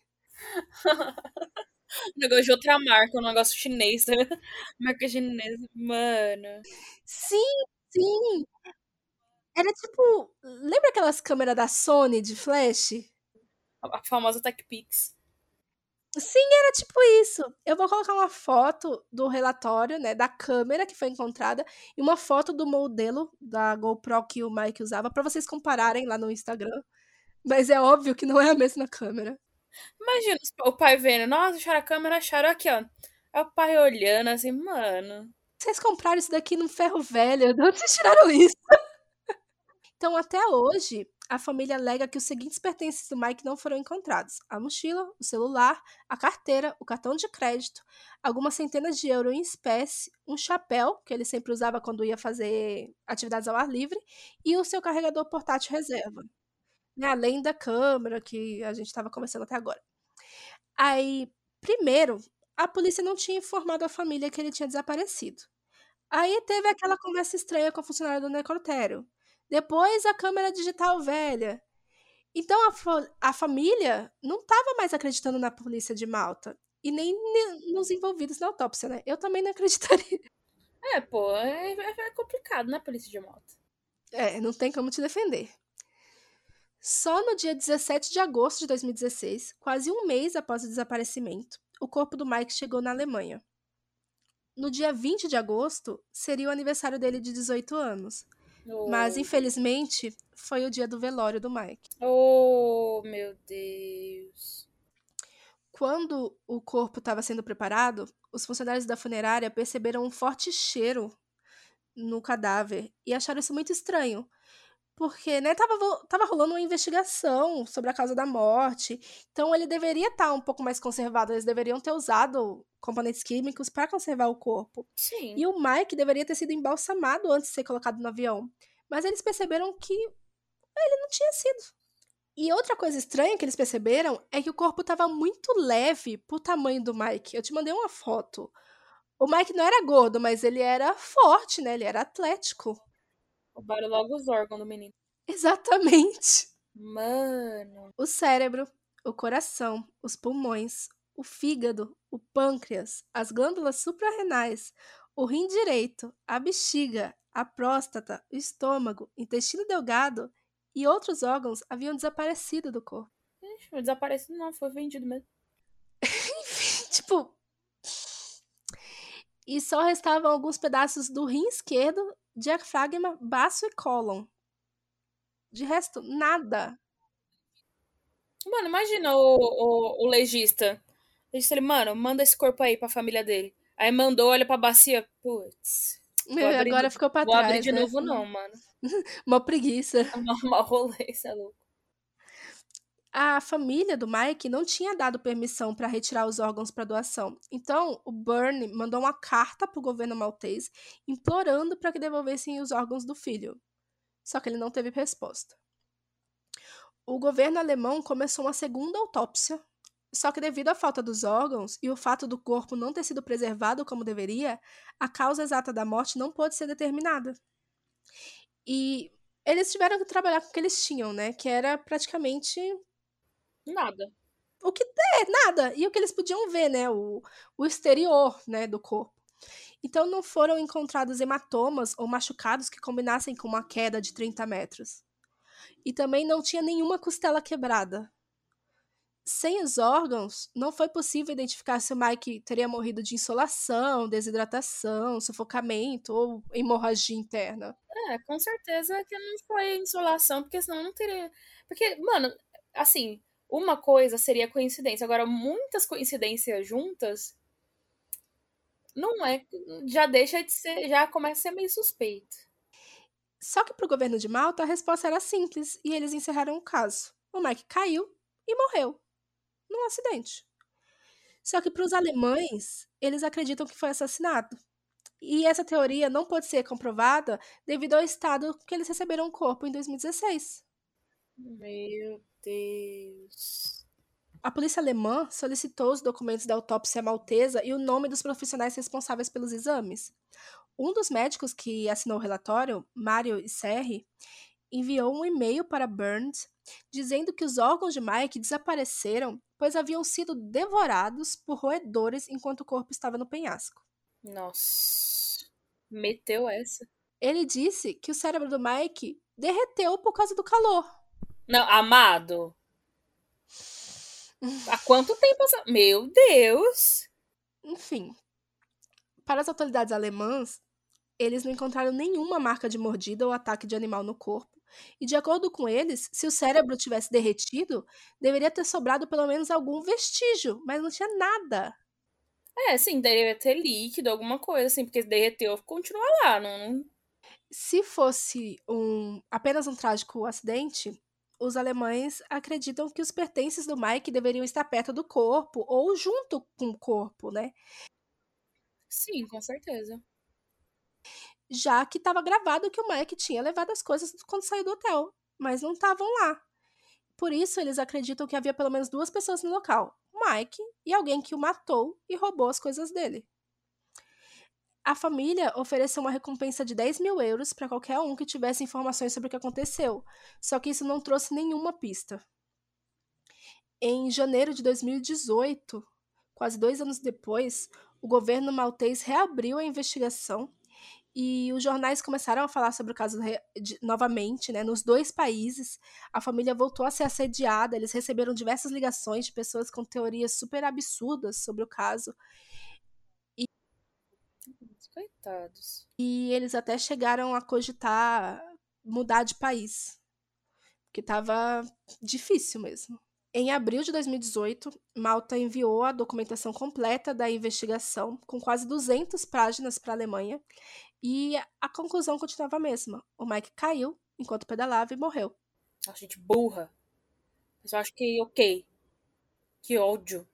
Negócio 2.16 2.44
de 2.44 2.52
outra 2.52 2.78
marca, 2.78 3.18
um 3.18 3.22
negócio 3.22 3.56
chinês. 3.56 4.06
né? 4.06 4.16
Marca 4.80 5.08
chinesa. 5.08 5.68
Mano. 5.74 6.62
Sim, 7.04 7.36
sim. 7.90 8.44
Era 9.56 9.70
tipo. 9.72 10.30
Lembra 10.42 10.88
aquelas 10.90 11.20
câmeras 11.20 11.56
da 11.56 11.68
Sony 11.68 12.20
de 12.22 12.34
flash? 12.36 12.92
A 13.82 14.02
famosa 14.04 14.40
TechPix. 14.40 15.14
Sim, 16.18 16.40
era 16.60 16.72
tipo 16.72 16.92
isso. 17.22 17.42
Eu 17.64 17.74
vou 17.76 17.88
colocar 17.88 18.12
uma 18.12 18.28
foto 18.28 19.02
do 19.10 19.28
relatório, 19.28 19.98
né, 19.98 20.14
da 20.14 20.28
câmera 20.28 20.84
que 20.84 20.94
foi 20.94 21.08
encontrada 21.08 21.64
e 21.96 22.02
uma 22.02 22.16
foto 22.18 22.52
do 22.52 22.66
modelo 22.66 23.30
da 23.40 23.74
GoPro 23.74 24.22
que 24.26 24.44
o 24.44 24.50
Mike 24.50 24.82
usava 24.82 25.10
pra 25.10 25.22
vocês 25.22 25.46
compararem 25.46 26.04
lá 26.06 26.18
no 26.18 26.30
Instagram. 26.30 26.82
Mas 27.44 27.70
é 27.70 27.80
óbvio 27.80 28.14
que 28.14 28.26
não 28.26 28.40
é 28.40 28.50
a 28.50 28.54
mesma 28.54 28.88
câmera. 28.88 29.38
Imagina 30.00 30.38
o 30.66 30.72
pai 30.76 30.96
vendo. 30.98 31.28
Nossa, 31.30 31.56
acharam 31.58 31.80
a 31.80 31.82
câmera, 31.82 32.18
acharam 32.18 32.50
aqui, 32.50 32.68
ó. 32.70 32.84
Aí 33.34 33.42
o 33.42 33.50
pai 33.52 33.78
olhando 33.78 34.28
assim, 34.30 34.52
mano. 34.52 35.30
Vocês 35.58 35.80
compraram 35.80 36.18
isso 36.18 36.30
daqui 36.32 36.56
num 36.56 36.68
ferro 36.68 37.02
velho? 37.02 37.54
De 37.54 37.62
onde 37.62 37.78
vocês 37.78 37.94
tiraram 37.96 38.30
isso? 38.30 38.56
Então, 39.96 40.16
até 40.16 40.38
hoje, 40.48 41.08
a 41.32 41.38
família 41.38 41.76
alega 41.76 42.06
que 42.06 42.18
os 42.18 42.24
seguintes 42.24 42.58
pertences 42.58 43.08
do 43.08 43.16
Mike 43.16 43.42
não 43.44 43.56
foram 43.56 43.78
encontrados: 43.78 44.38
a 44.50 44.60
mochila, 44.60 45.10
o 45.18 45.24
celular, 45.24 45.82
a 46.08 46.14
carteira, 46.16 46.76
o 46.78 46.84
cartão 46.84 47.16
de 47.16 47.26
crédito, 47.28 47.82
algumas 48.22 48.54
centenas 48.54 48.98
de 48.98 49.08
euros 49.08 49.32
em 49.32 49.40
espécie, 49.40 50.12
um 50.26 50.36
chapéu, 50.36 50.96
que 51.06 51.14
ele 51.14 51.24
sempre 51.24 51.50
usava 51.52 51.80
quando 51.80 52.04
ia 52.04 52.18
fazer 52.18 52.94
atividades 53.06 53.48
ao 53.48 53.56
ar 53.56 53.66
livre, 53.68 53.98
e 54.44 54.56
o 54.58 54.64
seu 54.64 54.82
carregador 54.82 55.24
portátil 55.30 55.72
reserva. 55.72 56.22
Né, 56.96 57.08
Além 57.08 57.42
da 57.42 57.54
câmera 57.54 58.20
que 58.20 58.62
a 58.64 58.72
gente 58.74 58.86
estava 58.88 59.10
conversando 59.10 59.44
até 59.44 59.56
agora. 59.56 59.80
Aí, 60.76 61.30
primeiro, 61.60 62.18
a 62.56 62.68
polícia 62.68 63.02
não 63.04 63.14
tinha 63.16 63.38
informado 63.38 63.84
a 63.84 63.88
família 63.88 64.30
que 64.30 64.40
ele 64.40 64.52
tinha 64.52 64.66
desaparecido. 64.66 65.42
Aí 66.10 66.42
teve 66.46 66.68
aquela 66.68 66.98
conversa 66.98 67.36
estranha 67.36 67.72
com 67.72 67.80
a 67.80 67.84
funcionária 67.84 68.20
do 68.20 68.30
necrotério. 68.30 69.06
Depois 69.52 70.06
a 70.06 70.14
câmera 70.14 70.50
digital 70.50 70.98
velha. 71.02 71.62
Então 72.34 72.58
a, 72.70 73.28
a 73.28 73.32
família 73.34 74.10
não 74.22 74.40
estava 74.40 74.72
mais 74.78 74.94
acreditando 74.94 75.38
na 75.38 75.50
polícia 75.50 75.94
de 75.94 76.06
Malta. 76.06 76.58
E 76.82 76.90
nem 76.90 77.12
ne- 77.12 77.70
nos 77.74 77.90
envolvidos 77.90 78.38
na 78.38 78.46
autópsia, 78.46 78.88
né? 78.88 79.02
Eu 79.04 79.18
também 79.18 79.42
não 79.42 79.50
acreditaria. 79.50 80.18
É, 80.84 81.00
pô, 81.00 81.36
é, 81.36 81.74
é- 81.74 82.06
é 82.08 82.10
complicado, 82.10 82.68
né, 82.68 82.80
polícia 82.80 83.08
de 83.08 83.20
moto? 83.20 83.56
É, 84.10 84.40
não 84.40 84.52
tem 84.52 84.72
como 84.72 84.90
te 84.90 85.00
defender. 85.00 85.48
Só 86.80 87.24
no 87.24 87.36
dia 87.36 87.54
17 87.54 88.10
de 88.10 88.18
agosto 88.18 88.60
de 88.60 88.66
2016, 88.66 89.54
quase 89.60 89.92
um 89.92 90.06
mês 90.06 90.34
após 90.34 90.64
o 90.64 90.68
desaparecimento, 90.68 91.60
o 91.80 91.86
corpo 91.86 92.16
do 92.16 92.26
Mike 92.26 92.52
chegou 92.52 92.82
na 92.82 92.90
Alemanha. 92.90 93.40
No 94.56 94.68
dia 94.72 94.92
20 94.92 95.28
de 95.28 95.36
agosto, 95.36 96.02
seria 96.12 96.48
o 96.48 96.50
aniversário 96.50 96.98
dele 96.98 97.20
de 97.20 97.32
18 97.32 97.76
anos. 97.76 98.26
Mas, 98.88 99.16
infelizmente, 99.16 100.16
foi 100.34 100.64
o 100.64 100.70
dia 100.70 100.86
do 100.86 101.00
velório 101.00 101.40
do 101.40 101.50
Mike. 101.50 101.90
oh, 102.00 103.02
meu 103.04 103.36
Deus. 103.46 104.68
Quando 105.70 106.36
o 106.46 106.60
corpo 106.60 106.98
estava 106.98 107.22
sendo 107.22 107.42
preparado, 107.42 108.06
os 108.32 108.46
funcionários 108.46 108.86
da 108.86 108.96
funerária 108.96 109.50
perceberam 109.50 110.04
um 110.04 110.10
forte 110.10 110.52
cheiro 110.52 111.12
no 111.94 112.22
cadáver 112.22 112.92
e 113.06 113.12
acharam 113.12 113.40
isso 113.40 113.52
muito 113.52 113.72
estranho. 113.72 114.28
Porque, 115.02 115.40
né, 115.40 115.52
tava, 115.52 116.06
tava 116.08 116.24
rolando 116.26 116.52
uma 116.52 116.60
investigação 116.60 117.66
sobre 117.66 117.90
a 117.90 117.92
causa 117.92 118.14
da 118.14 118.24
morte. 118.24 119.00
Então 119.32 119.52
ele 119.52 119.66
deveria 119.66 120.06
estar 120.06 120.32
um 120.32 120.40
pouco 120.40 120.62
mais 120.62 120.78
conservado. 120.78 121.32
Eles 121.32 121.44
deveriam 121.44 121.80
ter 121.80 121.90
usado 121.90 122.64
componentes 122.80 123.24
químicos 123.24 123.68
para 123.68 123.88
conservar 123.88 124.28
o 124.28 124.36
corpo. 124.36 124.86
Sim. 124.94 125.34
E 125.36 125.44
o 125.44 125.58
Mike 125.60 125.96
deveria 125.96 126.24
ter 126.24 126.36
sido 126.36 126.52
embalsamado 126.52 127.32
antes 127.32 127.48
de 127.48 127.54
ser 127.54 127.64
colocado 127.64 127.98
no 127.98 128.06
avião. 128.06 128.48
Mas 128.88 129.04
eles 129.04 129.20
perceberam 129.20 129.76
que 129.76 129.92
ele 129.92 130.96
não 131.00 131.08
tinha 131.08 131.32
sido. 131.32 131.74
E 132.36 132.52
outra 132.52 132.76
coisa 132.76 132.96
estranha 132.96 133.36
que 133.36 133.44
eles 133.44 133.56
perceberam 133.56 134.24
é 134.30 134.40
que 134.40 134.50
o 134.50 134.54
corpo 134.54 134.82
estava 134.82 135.08
muito 135.08 135.52
leve 135.58 136.16
pro 136.16 136.38
tamanho 136.38 136.80
do 136.80 136.94
Mike. 136.94 137.34
Eu 137.34 137.42
te 137.42 137.52
mandei 137.52 137.72
uma 137.72 137.88
foto. 137.88 138.48
O 139.18 139.26
Mike 139.26 139.52
não 139.52 139.64
era 139.64 139.84
gordo, 139.84 140.20
mas 140.20 140.44
ele 140.44 140.60
era 140.60 140.94
forte, 140.94 141.60
né? 141.60 141.74
Ele 141.74 141.82
era 141.82 142.02
atlético. 142.02 142.80
Roubaram 143.54 143.88
logo 143.88 144.16
os 144.16 144.28
órgãos 144.28 144.60
do 144.60 144.66
menino. 144.66 144.92
Exatamente. 145.26 146.48
Mano. 146.74 147.90
O 147.96 148.06
cérebro, 148.06 148.66
o 149.04 149.12
coração, 149.12 149.86
os 150.02 150.16
pulmões, 150.16 150.88
o 151.14 151.22
fígado, 151.22 151.96
o 152.10 152.18
pâncreas, 152.18 153.04
as 153.12 153.30
glândulas 153.30 153.76
suprarrenais, 153.76 154.72
o 155.14 155.24
rim 155.24 155.46
direito, 155.46 156.14
a 156.26 156.38
bexiga, 156.38 157.14
a 157.32 157.44
próstata, 157.44 158.24
o 158.32 158.36
estômago, 158.36 159.10
intestino 159.16 159.66
delgado 159.66 160.32
e 160.74 160.86
outros 160.86 161.22
órgãos 161.22 161.60
haviam 161.68 161.94
desaparecido 161.94 162.72
do 162.72 162.80
corpo. 162.80 163.10
Ixi, 163.42 163.70
desaparecido 163.72 164.38
não, 164.38 164.52
foi 164.52 164.70
vendido 164.70 165.06
mesmo. 165.06 165.26
Enfim, 166.02 166.88
tipo. 166.90 167.36
E 169.46 169.60
só 169.60 169.82
restavam 169.82 170.30
alguns 170.30 170.56
pedaços 170.56 171.08
do 171.10 171.24
rim 171.24 171.46
esquerdo, 171.48 172.00
diafragma, 172.36 173.16
baço 173.20 173.66
e 173.66 173.70
cólon. 173.74 174.24
De 175.50 175.64
resto, 175.64 176.02
nada. 176.02 176.78
Mano, 178.46 178.68
imagina 178.68 179.14
o, 179.16 179.36
o, 179.36 180.04
o 180.06 180.08
legista. 180.08 180.82
O 181.32 181.36
legista, 181.36 181.54
ele, 181.54 181.60
mano, 181.60 181.94
manda 181.94 182.22
esse 182.22 182.36
corpo 182.36 182.62
aí 182.62 182.76
pra 182.76 182.88
família 182.88 183.22
dele. 183.24 183.54
Aí 183.76 183.90
mandou, 183.92 184.30
olha 184.30 184.46
pra 184.46 184.56
bacia. 184.56 185.08
Putz. 185.22 186.00
Vou 186.26 186.36
Meu, 186.36 186.48
agora 186.48 186.88
de- 186.88 186.92
ficou 186.94 187.10
pra 187.10 187.24
Vou 187.24 187.32
trás. 187.34 187.46
abrir 187.48 187.60
de 187.60 187.72
né? 187.72 187.80
novo, 187.80 188.00
não, 188.00 188.24
mano. 188.26 188.54
Uma 189.26 189.40
preguiça. 189.44 190.02
Mal 190.44 190.64
rolê, 190.64 191.06
isso 191.08 191.26
é 191.28 191.34
louco. 191.34 191.56
A 193.12 193.40
família 193.40 193.96
do 193.96 194.08
Mike 194.08 194.48
não 194.48 194.64
tinha 194.64 194.96
dado 194.96 195.18
permissão 195.20 195.74
para 195.74 195.86
retirar 195.86 196.26
os 196.26 196.38
órgãos 196.38 196.70
para 196.70 196.84
doação. 196.84 197.38
Então, 197.50 198.00
o 198.04 198.12
Bernie 198.12 198.72
mandou 198.72 199.00
uma 199.00 199.12
carta 199.12 199.66
para 199.66 199.78
o 199.78 199.82
governo 199.82 200.16
maltês 200.16 200.70
implorando 201.06 201.76
para 201.76 201.92
que 201.92 201.98
devolvessem 201.98 202.60
os 202.60 202.70
órgãos 202.72 203.04
do 203.04 203.14
filho. 203.14 203.60
Só 204.24 204.40
que 204.40 204.48
ele 204.48 204.58
não 204.58 204.70
teve 204.70 204.90
resposta. 204.90 205.56
O 207.06 207.18
governo 207.18 207.58
alemão 207.58 208.02
começou 208.02 208.44
uma 208.44 208.52
segunda 208.52 208.98
autópsia 208.98 209.60
Só 210.14 210.32
que 210.32 210.40
devido 210.40 210.68
à 210.68 210.74
falta 210.74 211.02
dos 211.02 211.24
órgãos 211.24 211.78
e 211.82 211.90
o 211.90 211.96
fato 211.96 212.26
do 212.26 212.38
corpo 212.38 212.76
não 212.76 212.92
ter 212.92 213.04
sido 213.04 213.22
preservado 213.22 213.84
como 213.84 214.04
deveria, 214.04 214.60
a 215.00 215.08
causa 215.08 215.42
exata 215.42 215.72
da 215.72 215.84
morte 215.84 216.18
não 216.18 216.32
pôde 216.32 216.54
ser 216.54 216.66
determinada. 216.66 217.34
E 218.66 219.10
eles 219.46 219.70
tiveram 219.72 219.98
que 219.98 220.04
trabalhar 220.04 220.40
com 220.40 220.48
o 220.48 220.52
que 220.52 220.60
eles 220.60 220.84
tinham, 220.84 221.12
né? 221.12 221.32
Que 221.32 221.48
era 221.48 221.76
praticamente 221.78 222.60
Nada. 223.66 224.12
o 224.62 224.72
que 224.72 224.84
é 224.84 225.30
nada 225.46 225.74
e 225.74 225.86
o 225.86 225.90
que 225.90 225.98
eles 225.98 226.12
podiam 226.12 226.50
ver, 226.50 226.68
né? 226.68 226.88
O, 226.90 227.22
o 227.56 227.66
exterior, 227.66 228.40
né, 228.46 228.66
do 228.66 228.78
corpo. 228.78 229.12
Então 229.82 230.06
não 230.06 230.22
foram 230.22 230.58
encontrados 230.58 231.20
hematomas 231.20 231.94
ou 231.98 232.06
machucados 232.06 232.68
que 232.68 232.80
combinassem 232.80 233.34
com 233.34 233.48
uma 233.48 233.66
queda 233.66 234.00
de 234.00 234.14
30 234.14 234.46
metros. 234.46 235.02
E 235.84 235.92
também 235.92 236.26
não 236.26 236.42
tinha 236.42 236.62
nenhuma 236.62 236.98
costela 236.98 237.42
quebrada. 237.42 238.10
Sem 239.24 239.62
os 239.62 239.78
órgãos, 239.78 240.50
não 240.54 240.72
foi 240.72 240.88
possível 240.88 241.32
identificar 241.32 241.78
se 241.78 241.92
o 241.92 241.96
Mike 241.96 242.40
teria 242.40 242.66
morrido 242.66 243.02
de 243.02 243.14
insolação, 243.14 244.08
desidratação, 244.08 245.20
sufocamento 245.20 246.12
ou 246.12 246.42
hemorragia 246.52 247.16
interna. 247.16 247.76
É, 248.10 248.18
com 248.20 248.38
certeza 248.38 249.04
que 249.04 249.16
não 249.16 249.38
foi 249.46 249.76
insolação, 249.76 250.42
porque 250.42 250.60
senão 250.60 250.82
não 250.82 250.92
teria. 250.92 251.30
Porque, 251.68 251.96
mano, 251.96 252.34
assim, 252.74 253.22
uma 253.52 253.76
coisa 253.76 254.16
seria 254.16 254.50
coincidência. 254.50 255.04
Agora, 255.04 255.26
muitas 255.26 255.84
coincidências 255.84 256.66
juntas 256.66 257.36
não 258.96 259.24
é. 259.26 259.44
Já 259.86 260.06
deixa 260.06 260.42
de 260.42 260.50
ser. 260.50 260.88
Já 260.88 261.06
começa 261.06 261.40
a 261.40 261.42
ser 261.42 261.50
meio 261.50 261.68
suspeito. 261.68 262.34
Só 263.38 263.62
que 263.62 263.74
para 263.74 263.84
o 263.84 263.88
governo 263.88 264.18
de 264.18 264.28
Malta 264.28 264.62
a 264.62 264.66
resposta 264.66 265.06
era 265.06 265.20
simples 265.20 265.78
e 265.84 265.92
eles 265.94 266.14
encerraram 266.14 266.56
o 266.56 266.62
caso. 266.62 267.12
O 267.30 267.40
Mike 267.40 267.64
caiu 267.66 268.10
e 268.48 268.54
morreu 268.54 268.98
num 269.68 269.84
acidente. 269.84 270.46
Só 271.42 271.60
que 271.60 271.70
para 271.70 271.84
os 271.84 271.92
alemães, 271.92 272.88
eles 273.00 273.22
acreditam 273.22 273.66
que 273.66 273.74
foi 273.74 273.90
assassinado. 273.90 274.56
E 275.20 275.44
essa 275.44 275.64
teoria 275.64 276.08
não 276.08 276.24
pode 276.24 276.46
ser 276.46 276.62
comprovada 276.62 277.38
devido 277.66 277.94
ao 277.94 278.02
estado 278.02 278.56
que 278.66 278.74
eles 278.74 278.88
receberam 278.88 279.26
o 279.26 279.30
corpo 279.30 279.66
em 279.66 279.72
2016. 279.72 280.64
Meu 281.36 282.22
Deus. 282.42 283.86
A 284.42 284.50
polícia 284.50 284.80
alemã 284.80 285.28
solicitou 285.30 285.92
os 285.92 286.00
documentos 286.00 286.46
da 286.46 286.54
autópsia 286.54 287.02
maltesa 287.02 287.64
e 287.64 287.72
o 287.72 287.78
nome 287.78 288.08
dos 288.08 288.22
profissionais 288.22 288.74
responsáveis 288.74 289.28
pelos 289.28 289.52
exames. 289.52 290.12
Um 290.78 290.92
dos 290.92 291.10
médicos 291.10 291.52
que 291.52 291.88
assinou 291.88 292.18
o 292.18 292.20
relatório, 292.20 292.84
Mario 292.94 293.48
Serri, 293.48 294.06
enviou 294.72 295.14
um 295.14 295.24
e-mail 295.24 295.64
para 295.64 295.86
Burns 295.86 296.48
dizendo 296.90 297.32
que 297.32 297.44
os 297.44 297.58
órgãos 297.58 297.92
de 297.92 298.00
Mike 298.00 298.38
desapareceram 298.38 299.40
pois 299.62 299.76
haviam 299.76 300.02
sido 300.02 300.34
devorados 300.34 301.36
por 301.36 301.56
roedores 301.56 302.28
enquanto 302.28 302.62
o 302.62 302.64
corpo 302.64 302.90
estava 302.90 303.16
no 303.16 303.24
penhasco. 303.24 303.80
Nossa. 304.20 305.46
Meteu 305.88 306.48
essa. 306.48 306.84
Ele 307.20 307.44
disse 307.44 307.94
que 307.94 308.10
o 308.10 308.14
cérebro 308.14 308.48
do 308.48 308.58
Mike 308.58 309.22
derreteu 309.38 309.96
por 309.98 310.12
causa 310.12 310.34
do 310.34 310.42
calor. 310.42 310.84
Não, 311.46 311.68
amado. 311.70 312.54
Há 314.68 314.78
quanto 314.78 315.14
tempo? 315.16 315.42
essa- 315.44 315.62
Meu 315.66 316.08
Deus. 316.08 317.08
Enfim, 317.64 318.14
para 319.24 319.40
as 319.40 319.48
autoridades 319.48 319.92
alemãs, 319.92 320.60
eles 321.18 321.44
não 321.44 321.52
encontraram 321.52 321.92
nenhuma 321.92 322.38
marca 322.40 322.68
de 322.68 322.78
mordida 322.78 323.26
ou 323.26 323.32
ataque 323.32 323.66
de 323.66 323.76
animal 323.76 324.02
no 324.02 324.14
corpo. 324.14 324.50
E 325.00 325.06
de 325.06 325.16
acordo 325.16 325.50
com 325.50 325.68
eles, 325.68 326.08
se 326.12 326.26
o 326.26 326.30
cérebro 326.30 326.76
tivesse 326.76 327.10
derretido, 327.10 327.86
deveria 328.20 328.50
ter 328.50 328.64
sobrado 328.64 329.06
pelo 329.08 329.26
menos 329.26 329.50
algum 329.50 329.82
vestígio, 329.82 330.62
mas 330.66 330.82
não 330.82 330.90
tinha 330.90 331.08
nada. 331.16 331.74
É, 332.68 332.76
sim, 332.78 333.00
deveria 333.00 333.38
ter 333.38 333.54
líquido, 333.54 334.10
alguma 334.10 334.38
coisa, 334.38 334.66
assim, 334.66 334.84
porque 334.84 335.02
se 335.02 335.08
derreteu, 335.08 335.56
continua 335.64 336.04
lá. 336.24 336.40
Não, 336.40 336.84
Se 337.50 337.82
fosse 337.82 338.60
um 338.68 339.22
apenas 339.30 339.66
um 339.66 339.76
trágico 339.76 340.26
acidente, 340.26 340.92
os 341.44 341.56
alemães 341.56 342.22
acreditam 342.30 342.88
que 342.88 343.02
os 343.02 343.10
pertences 343.10 343.66
do 343.66 343.76
Mike 343.76 344.10
deveriam 344.10 344.44
estar 344.44 344.64
perto 344.64 344.92
do 344.92 345.04
corpo 345.04 345.64
ou 345.68 345.96
junto 345.96 346.46
com 346.56 346.68
o 346.70 346.78
corpo, 346.78 347.30
né? 347.30 347.52
Sim, 348.88 349.26
com 349.26 349.40
certeza. 349.42 350.00
Já 351.50 351.84
que 351.86 351.98
estava 351.98 352.22
gravado 352.22 352.70
que 352.70 352.80
o 352.80 352.88
Mike 352.88 353.14
tinha 353.16 353.42
levado 353.42 353.70
as 353.70 353.82
coisas 353.82 354.12
quando 354.26 354.44
saiu 354.44 354.64
do 354.64 354.70
hotel, 354.72 355.14
mas 355.38 355.62
não 355.62 355.72
estavam 355.72 356.06
lá. 356.20 356.40
Por 357.16 357.32
isso, 357.32 357.60
eles 357.60 357.78
acreditam 357.78 358.26
que 358.26 358.36
havia 358.36 358.54
pelo 358.54 358.70
menos 358.70 358.88
duas 358.88 359.10
pessoas 359.10 359.42
no 359.42 359.50
local: 359.50 359.98
o 360.12 360.30
Mike 360.30 360.62
e 360.86 360.94
alguém 360.94 361.22
que 361.22 361.34
o 361.34 361.38
matou 361.38 361.98
e 362.08 362.16
roubou 362.16 362.48
as 362.48 362.60
coisas 362.60 362.92
dele. 362.92 363.26
A 364.84 364.94
família 364.94 365.52
ofereceu 365.56 366.00
uma 366.02 366.10
recompensa 366.10 366.64
de 366.64 366.74
10 366.74 366.98
mil 366.98 367.20
euros 367.22 367.52
para 367.52 367.68
qualquer 367.68 368.00
um 368.00 368.16
que 368.16 368.26
tivesse 368.26 368.64
informações 368.64 369.12
sobre 369.12 369.28
o 369.28 369.30
que 369.30 369.36
aconteceu, 369.36 370.04
só 370.40 370.58
que 370.58 370.70
isso 370.70 370.84
não 370.84 371.00
trouxe 371.00 371.34
nenhuma 371.34 371.72
pista. 371.72 372.20
Em 373.80 374.10
janeiro 374.10 374.54
de 374.54 374.62
2018, 374.62 375.84
quase 376.34 376.58
dois 376.58 376.80
anos 376.80 376.98
depois, 376.98 377.68
o 378.00 378.08
governo 378.08 378.52
maltês 378.52 379.02
reabriu 379.02 379.58
a 379.58 379.64
investigação 379.64 380.52
e 381.14 381.52
os 381.52 381.62
jornais 381.62 382.00
começaram 382.00 382.42
a 382.42 382.48
falar 382.48 382.72
sobre 382.72 382.92
o 382.92 382.94
caso 382.94 383.18
de- 383.60 383.78
novamente, 383.82 384.50
né? 384.50 384.64
Nos 384.64 384.82
dois 384.82 385.10
países, 385.10 385.78
a 386.12 386.20
família 386.20 386.54
voltou 386.54 386.86
a 386.86 386.90
ser 386.90 387.04
assediada, 387.04 387.76
eles 387.76 387.92
receberam 387.92 388.32
diversas 388.32 388.72
ligações 388.72 389.26
de 389.26 389.32
pessoas 389.32 389.70
com 389.70 389.84
teorias 389.84 390.32
super 390.32 390.64
absurdas 390.64 391.36
sobre 391.38 391.62
o 391.62 391.66
caso. 391.66 392.14
Coitados. 394.92 395.86
E 395.98 396.32
eles 396.32 396.54
até 396.54 396.76
chegaram 396.78 397.34
a 397.34 397.40
cogitar 397.40 398.42
mudar 398.84 399.22
de 399.22 399.34
país, 399.34 400.00
porque 400.86 401.00
estava 401.00 401.64
difícil 402.00 402.60
mesmo. 402.60 403.00
Em 403.34 403.50
abril 403.50 403.82
de 403.82 403.92
2018, 403.92 404.70
Malta 404.94 405.38
enviou 405.38 405.84
a 405.84 405.92
documentação 405.92 406.52
completa 406.52 407.14
da 407.14 407.30
investigação, 407.30 408.18
com 408.26 408.38
quase 408.38 408.66
200 408.66 409.24
páginas 409.24 409.78
para 409.78 409.94
a 409.94 409.96
Alemanha, 409.96 410.40
e 411.02 411.36
a 411.60 411.68
conclusão 411.68 412.18
continuava 412.18 412.56
a 412.56 412.60
mesma. 412.60 413.02
O 413.16 413.24
Mike 413.24 413.50
caiu 413.56 413.98
enquanto 414.18 414.46
pedalava 414.46 414.92
e 414.92 414.96
morreu. 414.96 415.34
A 415.88 415.92
gente 415.92 416.18
burra. 416.18 416.70
Mas 417.62 417.72
eu 417.72 417.78
acho 417.78 417.94
que, 417.94 418.20
ok. 418.20 418.66
Que 419.62 419.78
ódio. 419.78 420.28